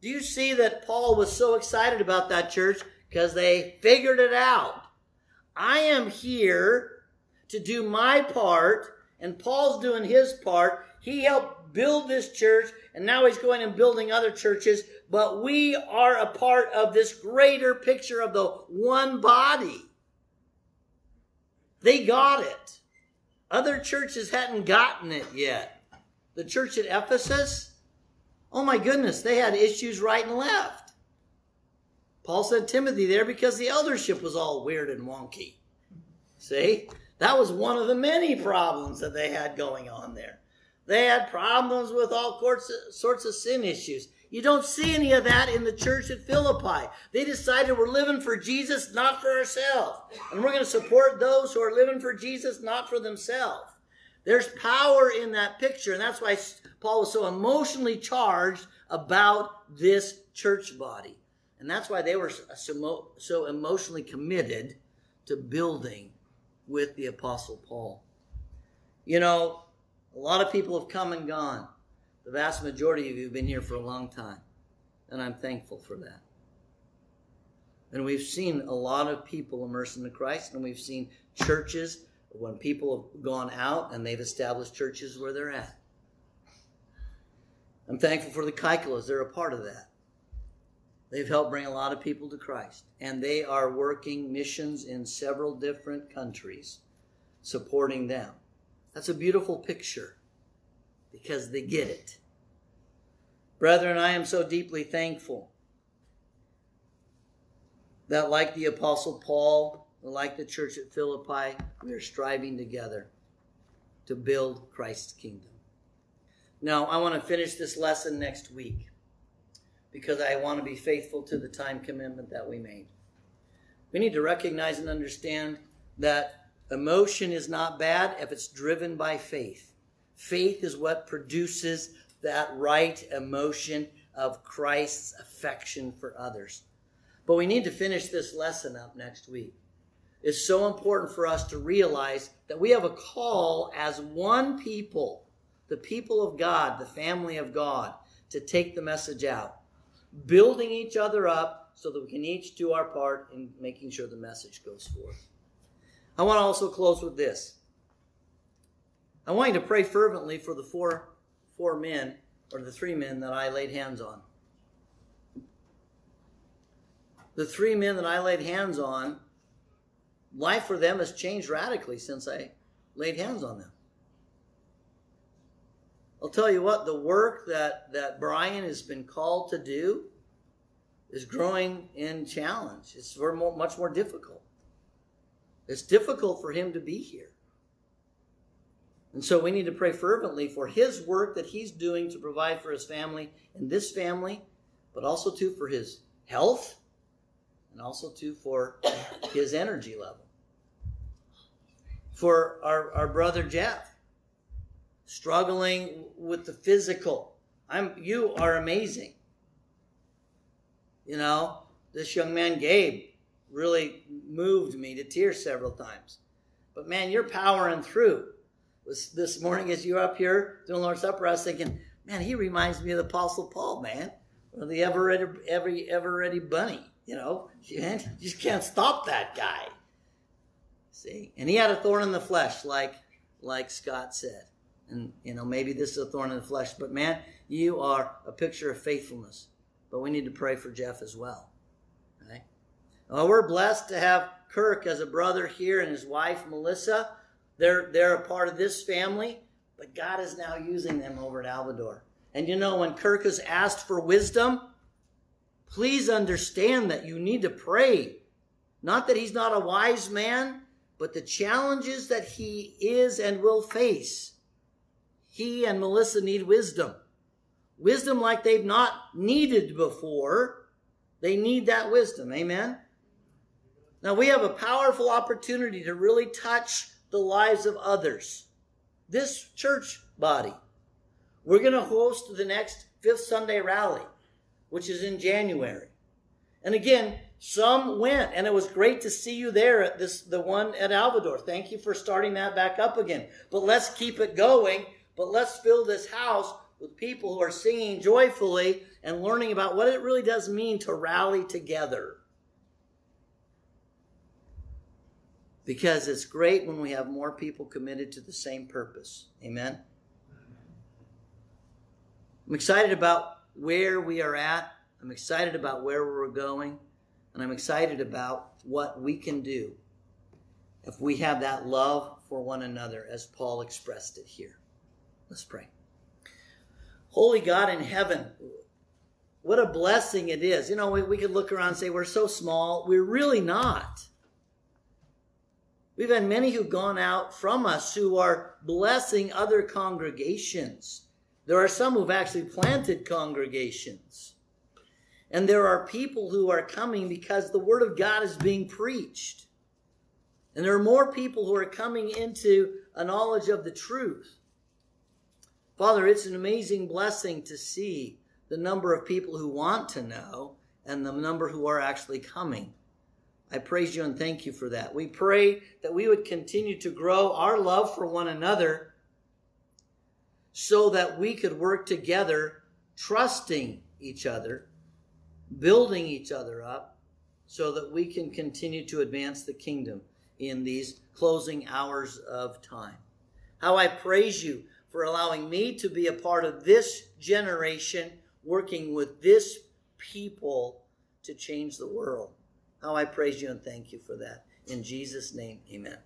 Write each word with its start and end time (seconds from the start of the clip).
Do 0.00 0.08
you 0.08 0.20
see 0.20 0.54
that 0.54 0.86
Paul 0.86 1.16
was 1.16 1.30
so 1.30 1.54
excited 1.54 2.00
about 2.00 2.28
that 2.30 2.50
church 2.50 2.80
because 3.08 3.34
they 3.34 3.76
figured 3.82 4.18
it 4.18 4.32
out? 4.32 4.84
I 5.62 5.80
am 5.80 6.08
here 6.08 7.02
to 7.48 7.60
do 7.60 7.82
my 7.82 8.22
part, 8.22 8.94
and 9.20 9.38
Paul's 9.38 9.82
doing 9.82 10.04
his 10.04 10.32
part. 10.42 10.86
He 11.02 11.22
helped 11.22 11.74
build 11.74 12.08
this 12.08 12.32
church, 12.32 12.70
and 12.94 13.04
now 13.04 13.26
he's 13.26 13.36
going 13.36 13.62
and 13.62 13.76
building 13.76 14.10
other 14.10 14.30
churches, 14.30 14.84
but 15.10 15.42
we 15.42 15.76
are 15.76 16.16
a 16.16 16.32
part 16.32 16.72
of 16.72 16.94
this 16.94 17.12
greater 17.12 17.74
picture 17.74 18.22
of 18.22 18.32
the 18.32 18.46
one 18.68 19.20
body. 19.20 19.82
They 21.82 22.06
got 22.06 22.42
it. 22.42 22.78
Other 23.50 23.78
churches 23.80 24.30
hadn't 24.30 24.64
gotten 24.64 25.12
it 25.12 25.26
yet. 25.34 25.82
The 26.36 26.44
church 26.44 26.78
at 26.78 26.86
Ephesus, 26.86 27.74
oh 28.50 28.64
my 28.64 28.78
goodness, 28.78 29.20
they 29.20 29.36
had 29.36 29.54
issues 29.54 30.00
right 30.00 30.24
and 30.24 30.36
left. 30.36 30.79
Paul 32.24 32.44
sent 32.44 32.68
Timothy 32.68 33.06
there 33.06 33.24
because 33.24 33.58
the 33.58 33.68
eldership 33.68 34.22
was 34.22 34.36
all 34.36 34.64
weird 34.64 34.90
and 34.90 35.06
wonky. 35.06 35.54
See? 36.38 36.88
That 37.18 37.38
was 37.38 37.52
one 37.52 37.76
of 37.76 37.86
the 37.86 37.94
many 37.94 38.34
problems 38.34 39.00
that 39.00 39.12
they 39.12 39.30
had 39.30 39.56
going 39.56 39.90
on 39.90 40.14
there. 40.14 40.40
They 40.86 41.04
had 41.04 41.30
problems 41.30 41.92
with 41.92 42.12
all 42.12 42.40
sorts 42.90 43.24
of 43.24 43.34
sin 43.34 43.62
issues. 43.62 44.08
You 44.30 44.42
don't 44.42 44.64
see 44.64 44.94
any 44.94 45.12
of 45.12 45.24
that 45.24 45.48
in 45.48 45.64
the 45.64 45.72
church 45.72 46.10
at 46.10 46.24
Philippi. 46.24 46.88
They 47.12 47.24
decided 47.24 47.76
we're 47.76 47.88
living 47.88 48.20
for 48.20 48.36
Jesus, 48.36 48.94
not 48.94 49.20
for 49.20 49.28
ourselves. 49.28 49.98
And 50.32 50.42
we're 50.42 50.52
going 50.52 50.64
to 50.64 50.64
support 50.64 51.20
those 51.20 51.52
who 51.52 51.60
are 51.60 51.74
living 51.74 52.00
for 52.00 52.14
Jesus, 52.14 52.62
not 52.62 52.88
for 52.88 53.00
themselves. 53.00 53.70
There's 54.24 54.48
power 54.48 55.10
in 55.10 55.32
that 55.32 55.58
picture, 55.58 55.92
and 55.92 56.00
that's 56.00 56.20
why 56.20 56.38
Paul 56.80 57.00
was 57.00 57.12
so 57.12 57.26
emotionally 57.26 57.96
charged 57.96 58.66
about 58.88 59.76
this 59.76 60.20
church 60.32 60.78
body. 60.78 61.16
And 61.60 61.68
that's 61.68 61.90
why 61.90 62.00
they 62.00 62.16
were 62.16 62.32
so 62.56 63.46
emotionally 63.46 64.02
committed 64.02 64.76
to 65.26 65.36
building 65.36 66.10
with 66.66 66.96
the 66.96 67.06
Apostle 67.06 67.62
Paul. 67.68 68.02
You 69.04 69.20
know, 69.20 69.64
a 70.16 70.18
lot 70.18 70.44
of 70.44 70.50
people 70.50 70.78
have 70.80 70.88
come 70.88 71.12
and 71.12 71.28
gone. 71.28 71.68
The 72.24 72.30
vast 72.30 72.62
majority 72.62 73.10
of 73.10 73.16
you 73.16 73.24
have 73.24 73.32
been 73.32 73.46
here 73.46 73.60
for 73.60 73.74
a 73.74 73.80
long 73.80 74.08
time, 74.08 74.38
and 75.10 75.20
I'm 75.20 75.34
thankful 75.34 75.78
for 75.78 75.96
that. 75.96 76.20
And 77.92 78.04
we've 78.04 78.22
seen 78.22 78.62
a 78.62 78.74
lot 78.74 79.08
of 79.08 79.24
people 79.24 79.64
immersed 79.64 79.98
into 79.98 80.10
Christ, 80.10 80.54
and 80.54 80.62
we've 80.62 80.78
seen 80.78 81.10
churches 81.34 82.04
when 82.30 82.54
people 82.54 83.10
have 83.12 83.22
gone 83.22 83.50
out 83.50 83.92
and 83.92 84.06
they've 84.06 84.20
established 84.20 84.74
churches 84.74 85.18
where 85.18 85.32
they're 85.32 85.52
at. 85.52 85.76
I'm 87.88 87.98
thankful 87.98 88.30
for 88.30 88.44
the 88.44 88.52
Kaikalas, 88.52 89.06
they're 89.06 89.20
a 89.20 89.32
part 89.32 89.52
of 89.52 89.64
that. 89.64 89.89
They've 91.10 91.28
helped 91.28 91.50
bring 91.50 91.66
a 91.66 91.70
lot 91.70 91.92
of 91.92 92.00
people 92.00 92.28
to 92.28 92.36
Christ, 92.36 92.84
and 93.00 93.22
they 93.22 93.42
are 93.42 93.72
working 93.72 94.32
missions 94.32 94.84
in 94.84 95.04
several 95.04 95.54
different 95.54 96.14
countries, 96.14 96.78
supporting 97.42 98.06
them. 98.06 98.32
That's 98.94 99.08
a 99.08 99.14
beautiful 99.14 99.58
picture 99.58 100.16
because 101.10 101.50
they 101.50 101.62
get 101.62 101.88
it. 101.88 102.18
Brethren, 103.58 103.98
I 103.98 104.10
am 104.10 104.24
so 104.24 104.46
deeply 104.46 104.84
thankful 104.84 105.50
that, 108.08 108.30
like 108.30 108.54
the 108.54 108.66
Apostle 108.66 109.20
Paul, 109.24 109.86
like 110.02 110.36
the 110.36 110.44
church 110.44 110.78
at 110.78 110.92
Philippi, 110.92 111.56
we 111.82 111.92
are 111.92 112.00
striving 112.00 112.56
together 112.56 113.08
to 114.06 114.14
build 114.14 114.70
Christ's 114.70 115.12
kingdom. 115.12 115.50
Now, 116.62 116.86
I 116.86 116.98
want 116.98 117.14
to 117.14 117.20
finish 117.20 117.54
this 117.54 117.76
lesson 117.76 118.18
next 118.18 118.52
week 118.52 118.89
because 119.92 120.20
I 120.20 120.36
want 120.36 120.58
to 120.58 120.64
be 120.64 120.76
faithful 120.76 121.22
to 121.24 121.38
the 121.38 121.48
time 121.48 121.80
commitment 121.80 122.30
that 122.30 122.48
we 122.48 122.58
made. 122.58 122.86
We 123.92 124.00
need 124.00 124.12
to 124.12 124.22
recognize 124.22 124.78
and 124.78 124.88
understand 124.88 125.58
that 125.98 126.46
emotion 126.70 127.32
is 127.32 127.48
not 127.48 127.78
bad 127.78 128.16
if 128.20 128.30
it's 128.30 128.48
driven 128.48 128.96
by 128.96 129.18
faith. 129.18 129.72
Faith 130.14 130.62
is 130.62 130.76
what 130.76 131.06
produces 131.06 131.94
that 132.22 132.50
right 132.54 133.02
emotion 133.12 133.88
of 134.14 134.44
Christ's 134.44 135.14
affection 135.18 135.92
for 135.92 136.14
others. 136.18 136.62
But 137.26 137.36
we 137.36 137.46
need 137.46 137.64
to 137.64 137.70
finish 137.70 138.08
this 138.08 138.34
lesson 138.34 138.76
up 138.76 138.96
next 138.96 139.28
week. 139.28 139.54
It's 140.22 140.46
so 140.46 140.66
important 140.66 141.12
for 141.14 141.26
us 141.26 141.44
to 141.44 141.58
realize 141.58 142.30
that 142.48 142.60
we 142.60 142.70
have 142.70 142.84
a 142.84 142.90
call 142.90 143.72
as 143.76 144.00
one 144.00 144.62
people, 144.62 145.24
the 145.68 145.78
people 145.78 146.26
of 146.26 146.38
God, 146.38 146.78
the 146.78 146.86
family 146.86 147.38
of 147.38 147.54
God, 147.54 147.94
to 148.28 148.40
take 148.40 148.74
the 148.74 148.82
message 148.82 149.24
out, 149.24 149.59
building 150.26 150.70
each 150.70 150.96
other 150.96 151.28
up 151.28 151.72
so 151.74 151.90
that 151.90 152.02
we 152.02 152.08
can 152.08 152.24
each 152.24 152.54
do 152.56 152.72
our 152.72 152.84
part 152.84 153.28
in 153.32 153.50
making 153.60 153.90
sure 153.90 154.06
the 154.06 154.16
message 154.16 154.64
goes 154.64 154.86
forth. 154.88 155.26
I 156.18 156.22
want 156.22 156.36
to 156.36 156.42
also 156.42 156.68
close 156.68 157.02
with 157.02 157.16
this. 157.16 157.58
I 159.26 159.32
want 159.32 159.54
you 159.54 159.60
to 159.60 159.66
pray 159.66 159.82
fervently 159.82 160.38
for 160.38 160.54
the 160.54 160.62
four, 160.62 161.10
four 161.56 161.78
men, 161.78 162.16
or 162.52 162.60
the 162.60 162.72
three 162.72 162.94
men 162.94 163.20
that 163.20 163.32
I 163.32 163.48
laid 163.48 163.70
hands 163.70 164.00
on. 164.00 164.20
The 167.36 167.46
three 167.46 167.74
men 167.74 167.96
that 167.96 168.04
I 168.04 168.20
laid 168.20 168.42
hands 168.42 168.78
on, 168.78 169.20
life 170.36 170.64
for 170.64 170.76
them 170.76 170.98
has 170.98 171.12
changed 171.12 171.48
radically 171.48 171.98
since 171.98 172.28
I 172.28 172.50
laid 172.96 173.16
hands 173.16 173.42
on 173.42 173.58
them. 173.58 173.72
I'll 176.22 176.28
tell 176.28 176.50
you 176.50 176.62
what, 176.62 176.84
the 176.84 176.98
work 176.98 177.46
that, 177.46 177.92
that 177.92 178.20
Brian 178.20 178.64
has 178.64 178.82
been 178.82 179.04
called 179.04 179.50
to 179.50 179.58
do 179.58 180.04
is 181.10 181.24
growing 181.24 181.88
in 181.94 182.26
challenge. 182.26 182.94
It's 182.96 183.18
more, 183.18 183.56
much 183.56 183.78
more 183.78 183.88
difficult. 183.88 184.42
It's 185.66 185.82
difficult 185.82 186.40
for 186.40 186.52
him 186.52 186.72
to 186.72 186.80
be 186.80 186.98
here. 186.98 187.30
And 189.12 189.24
so 189.24 189.38
we 189.38 189.50
need 189.50 189.66
to 189.66 189.72
pray 189.72 189.92
fervently 189.92 190.46
for 190.46 190.66
his 190.66 191.02
work 191.02 191.34
that 191.34 191.46
he's 191.46 191.70
doing 191.70 192.10
to 192.10 192.18
provide 192.18 192.60
for 192.60 192.70
his 192.70 192.84
family 192.84 193.30
and 193.54 193.68
this 193.68 193.90
family, 193.90 194.42
but 194.94 195.04
also 195.04 195.34
too 195.34 195.52
for 195.52 195.68
his 195.68 196.00
health 196.26 196.76
and 197.72 197.80
also 197.80 198.10
too 198.10 198.34
for 198.34 198.76
his 199.32 199.54
energy 199.54 199.96
level. 199.98 200.24
For 202.12 202.60
our, 202.62 202.92
our 202.92 203.08
brother 203.08 203.42
Jeff, 203.42 203.89
struggling 205.10 206.04
with 206.16 206.46
the 206.46 206.52
physical. 206.52 207.34
I'm 207.68 207.92
you 207.98 208.32
are 208.36 208.58
amazing. 208.58 209.14
You 211.04 211.16
know, 211.16 211.64
this 211.92 212.14
young 212.14 212.32
man 212.32 212.60
Gabe 212.60 213.06
really 213.50 214.04
moved 214.28 214.78
me 214.78 214.94
to 214.94 215.02
tears 215.02 215.42
several 215.42 215.72
times. 215.72 216.18
But 216.76 216.88
man, 216.88 217.10
you're 217.10 217.28
powering 217.28 217.82
through. 217.82 218.26
This, 218.86 219.08
this 219.08 219.42
morning 219.42 219.72
as 219.72 219.84
you're 219.84 219.98
up 219.98 220.16
here 220.16 220.60
doing 220.68 220.80
Lord's 220.80 221.00
Supper, 221.00 221.26
I 221.26 221.32
was 221.32 221.42
thinking, 221.42 221.80
man, 222.06 222.20
he 222.20 222.36
reminds 222.36 222.80
me 222.80 222.92
of 222.92 222.98
the 222.98 223.04
Apostle 223.04 223.48
Paul, 223.48 223.82
man. 223.82 224.12
Or 224.52 224.64
the 224.66 224.84
ever 224.84 225.02
ready, 225.02 225.24
every 225.48 225.90
ever 225.90 226.14
ready 226.14 226.38
bunny. 226.38 226.84
You 227.06 227.16
know, 227.16 227.50
you 227.64 227.98
just 228.20 228.40
can't 228.40 228.62
stop 228.62 229.06
that 229.06 229.34
guy. 229.34 229.66
See, 230.92 231.32
and 231.36 231.48
he 231.48 231.56
had 231.56 231.70
a 231.70 231.76
thorn 231.76 232.04
in 232.04 232.12
the 232.12 232.20
flesh, 232.20 232.64
like 232.64 232.94
like 233.42 233.70
Scott 233.70 234.14
said. 234.14 234.44
And, 234.90 235.12
you 235.24 235.34
know, 235.34 235.44
maybe 235.44 235.72
this 235.72 235.92
is 235.92 235.98
a 235.98 236.06
thorn 236.06 236.30
in 236.30 236.36
the 236.36 236.42
flesh, 236.42 236.74
but 236.74 236.92
man, 236.92 237.18
you 237.48 237.80
are 237.80 238.16
a 238.26 238.32
picture 238.32 238.70
of 238.70 238.80
faithfulness. 238.80 239.48
But 239.90 240.00
we 240.00 240.10
need 240.10 240.24
to 240.24 240.30
pray 240.30 240.56
for 240.56 240.70
Jeff 240.70 241.02
as 241.02 241.16
well. 241.16 241.50
Okay? 242.24 242.42
Well, 243.08 243.28
we're 243.28 243.48
blessed 243.48 243.88
to 243.88 243.98
have 243.98 244.30
Kirk 244.50 244.86
as 244.86 245.00
a 245.00 245.06
brother 245.06 245.46
here 245.46 245.80
and 245.80 245.90
his 245.90 246.06
wife, 246.06 246.46
Melissa. 246.48 247.10
They're, 247.58 247.90
they're 247.92 248.14
a 248.14 248.26
part 248.26 248.48
of 248.48 248.56
this 248.56 248.82
family, 248.82 249.38
but 249.76 249.94
God 249.94 250.20
is 250.20 250.38
now 250.38 250.56
using 250.56 250.98
them 250.98 251.18
over 251.18 251.42
at 251.42 251.46
Alvador. 251.46 252.00
And 252.34 252.48
you 252.48 252.56
know, 252.56 252.78
when 252.78 252.94
Kirk 252.94 253.24
has 253.24 253.40
asked 253.40 253.86
for 253.86 254.00
wisdom, 254.00 254.60
please 255.68 256.08
understand 256.08 256.90
that 256.90 257.04
you 257.04 257.18
need 257.18 257.42
to 257.42 257.50
pray. 257.50 258.16
Not 258.82 259.06
that 259.08 259.16
he's 259.16 259.34
not 259.34 259.56
a 259.56 259.64
wise 259.64 260.08
man, 260.08 260.62
but 260.98 261.12
the 261.12 261.20
challenges 261.20 262.08
that 262.08 262.26
he 262.26 262.76
is 262.80 263.18
and 263.18 263.42
will 263.42 263.62
face 263.62 264.32
he 265.30 265.64
and 265.64 265.78
Melissa 265.78 266.20
need 266.20 266.42
wisdom. 266.42 266.92
Wisdom 267.78 268.20
like 268.20 268.42
they've 268.42 268.64
not 268.64 268.92
needed 269.14 269.76
before. 269.76 270.66
They 271.20 271.36
need 271.36 271.66
that 271.66 271.90
wisdom. 271.90 272.32
Amen? 272.32 272.76
Now 274.02 274.14
we 274.14 274.26
have 274.26 274.42
a 274.42 274.50
powerful 274.50 275.08
opportunity 275.08 275.84
to 275.84 275.94
really 275.94 276.26
touch 276.26 276.88
the 277.10 277.18
lives 277.18 277.64
of 277.64 277.76
others. 277.76 278.46
This 279.08 279.50
church 279.54 280.02
body. 280.18 280.52
We're 281.44 281.60
going 281.60 281.72
to 281.72 281.80
host 281.80 282.36
the 282.36 282.44
next 282.44 282.86
Fifth 283.00 283.20
Sunday 283.20 283.60
rally, 283.60 284.02
which 284.70 284.90
is 284.90 285.04
in 285.04 285.18
January. 285.18 285.88
And 286.64 286.74
again, 286.74 287.18
some 287.38 288.00
went, 288.00 288.32
and 288.34 288.46
it 288.46 288.52
was 288.52 288.66
great 288.66 289.00
to 289.02 289.10
see 289.10 289.34
you 289.34 289.50
there 289.50 289.82
at 289.82 289.98
this, 289.98 290.22
the 290.22 290.40
one 290.40 290.74
at 290.74 290.90
Alvador. 290.90 291.40
Thank 291.40 291.70
you 291.70 291.78
for 291.78 291.94
starting 291.94 292.34
that 292.34 292.54
back 292.54 292.78
up 292.78 292.98
again. 292.98 293.28
But 293.50 293.62
let's 293.62 293.94
keep 293.94 294.20
it 294.20 294.36
going 294.36 294.84
but 295.20 295.32
let's 295.32 295.58
fill 295.58 295.84
this 295.84 296.10
house 296.10 296.54
with 296.80 296.96
people 296.96 297.34
who 297.34 297.42
are 297.42 297.50
singing 297.50 298.00
joyfully 298.00 298.84
and 299.02 299.22
learning 299.22 299.52
about 299.52 299.76
what 299.76 299.86
it 299.86 300.00
really 300.00 300.22
does 300.22 300.48
mean 300.48 300.78
to 300.78 300.94
rally 300.94 301.44
together. 301.44 302.16
Because 305.66 306.08
it's 306.08 306.24
great 306.24 306.66
when 306.66 306.80
we 306.80 306.92
have 306.92 307.06
more 307.06 307.32
people 307.32 307.66
committed 307.66 308.10
to 308.12 308.22
the 308.22 308.32
same 308.32 308.66
purpose. 308.66 309.26
Amen. 309.44 309.78
I'm 312.48 312.54
excited 312.54 312.90
about 312.90 313.40
where 313.52 314.00
we 314.00 314.22
are 314.22 314.34
at. 314.34 314.72
I'm 315.02 315.10
excited 315.10 315.54
about 315.54 315.84
where 315.84 316.02
we're 316.02 316.28
going. 316.28 316.78
And 317.34 317.42
I'm 317.42 317.52
excited 317.52 318.00
about 318.00 318.52
what 318.64 319.02
we 319.02 319.18
can 319.18 319.42
do 319.42 319.72
if 320.84 320.98
we 320.98 321.18
have 321.18 321.42
that 321.42 321.66
love 321.66 322.16
for 322.26 322.42
one 322.42 322.62
another 322.62 323.04
as 323.10 323.26
Paul 323.26 323.60
expressed 323.60 324.16
it 324.16 324.24
here. 324.24 324.59
Let's 325.30 325.44
pray. 325.44 325.68
Holy 327.10 327.40
God 327.40 327.70
in 327.70 327.80
heaven, 327.80 328.26
what 329.42 329.60
a 329.60 329.66
blessing 329.66 330.28
it 330.28 330.42
is. 330.42 330.68
You 330.68 330.76
know, 330.76 330.90
we, 330.90 331.02
we 331.02 331.16
could 331.16 331.30
look 331.30 331.52
around 331.52 331.68
and 331.68 331.76
say 331.76 331.88
we're 331.88 332.04
so 332.04 332.26
small. 332.26 332.84
We're 332.86 333.04
really 333.04 333.40
not. 333.40 334.06
We've 335.96 336.10
had 336.10 336.24
many 336.24 336.50
who've 336.50 336.68
gone 336.68 336.98
out 336.98 337.32
from 337.32 337.64
us 337.64 337.94
who 337.94 338.16
are 338.18 338.56
blessing 338.64 339.32
other 339.32 339.62
congregations. 339.62 341.02
There 341.46 341.58
are 341.58 341.68
some 341.68 341.94
who've 341.94 342.10
actually 342.10 342.44
planted 342.44 343.08
congregations. 343.08 344.34
And 345.30 345.48
there 345.48 345.66
are 345.66 345.86
people 345.86 346.30
who 346.30 346.50
are 346.50 346.62
coming 346.62 347.08
because 347.08 347.50
the 347.50 347.58
Word 347.58 347.82
of 347.82 347.96
God 347.96 348.24
is 348.24 348.36
being 348.36 348.66
preached. 348.66 349.46
And 350.56 350.64
there 350.64 350.74
are 350.74 350.82
more 350.82 351.12
people 351.12 351.46
who 351.46 351.54
are 351.54 351.64
coming 351.64 352.10
into 352.10 352.78
a 352.96 353.04
knowledge 353.04 353.48
of 353.48 353.62
the 353.62 353.70
truth. 353.70 354.39
Father, 355.80 356.06
it's 356.06 356.26
an 356.26 356.34
amazing 356.34 356.86
blessing 356.86 357.40
to 357.44 357.56
see 357.56 358.18
the 358.50 358.56
number 358.58 358.92
of 358.92 359.06
people 359.06 359.38
who 359.38 359.48
want 359.48 359.88
to 359.88 360.02
know 360.02 360.56
and 360.84 361.06
the 361.06 361.10
number 361.10 361.48
who 361.48 361.66
are 361.66 361.80
actually 361.80 362.18
coming. 362.18 362.74
I 363.50 363.56
praise 363.56 363.96
you 363.96 364.04
and 364.04 364.14
thank 364.14 364.44
you 364.44 364.52
for 364.52 364.68
that. 364.68 364.94
We 364.94 365.06
pray 365.06 365.62
that 365.82 365.94
we 365.94 366.06
would 366.06 366.26
continue 366.26 366.78
to 366.80 366.90
grow 366.90 367.32
our 367.32 367.58
love 367.58 367.94
for 367.94 368.06
one 368.06 368.28
another 368.28 368.92
so 370.52 370.90
that 370.90 371.18
we 371.18 371.32
could 371.32 371.58
work 371.58 371.86
together, 371.86 372.62
trusting 372.98 373.80
each 374.00 374.26
other, 374.26 374.66
building 375.60 376.06
each 376.06 376.30
other 376.30 376.62
up, 376.62 376.98
so 377.46 377.72
that 377.72 377.90
we 377.90 378.04
can 378.04 378.30
continue 378.30 378.84
to 378.84 379.00
advance 379.00 379.44
the 379.44 379.54
kingdom 379.54 380.02
in 380.38 380.62
these 380.62 381.00
closing 381.14 381.66
hours 381.68 382.18
of 382.18 382.60
time. 382.60 382.96
How 383.62 383.76
I 383.76 383.88
praise 383.88 384.44
you 384.44 384.64
for 384.90 385.04
allowing 385.04 385.48
me 385.48 385.74
to 385.76 385.88
be 385.88 386.08
a 386.08 386.12
part 386.12 386.44
of 386.44 386.64
this 386.64 387.08
generation, 387.18 388.10
working 388.44 388.94
with 388.94 389.22
this 389.22 389.58
people 389.98 390.82
to 391.22 391.34
change 391.34 391.76
the 391.78 391.86
world. 391.86 392.30
How 392.82 392.96
I 392.96 393.04
praise 393.04 393.40
you 393.40 393.50
and 393.50 393.62
thank 393.62 393.92
you 393.92 393.98
for 393.98 394.16
that. 394.16 394.44
In 394.66 394.82
Jesus' 394.82 395.34
name, 395.34 395.60
amen. 395.72 395.98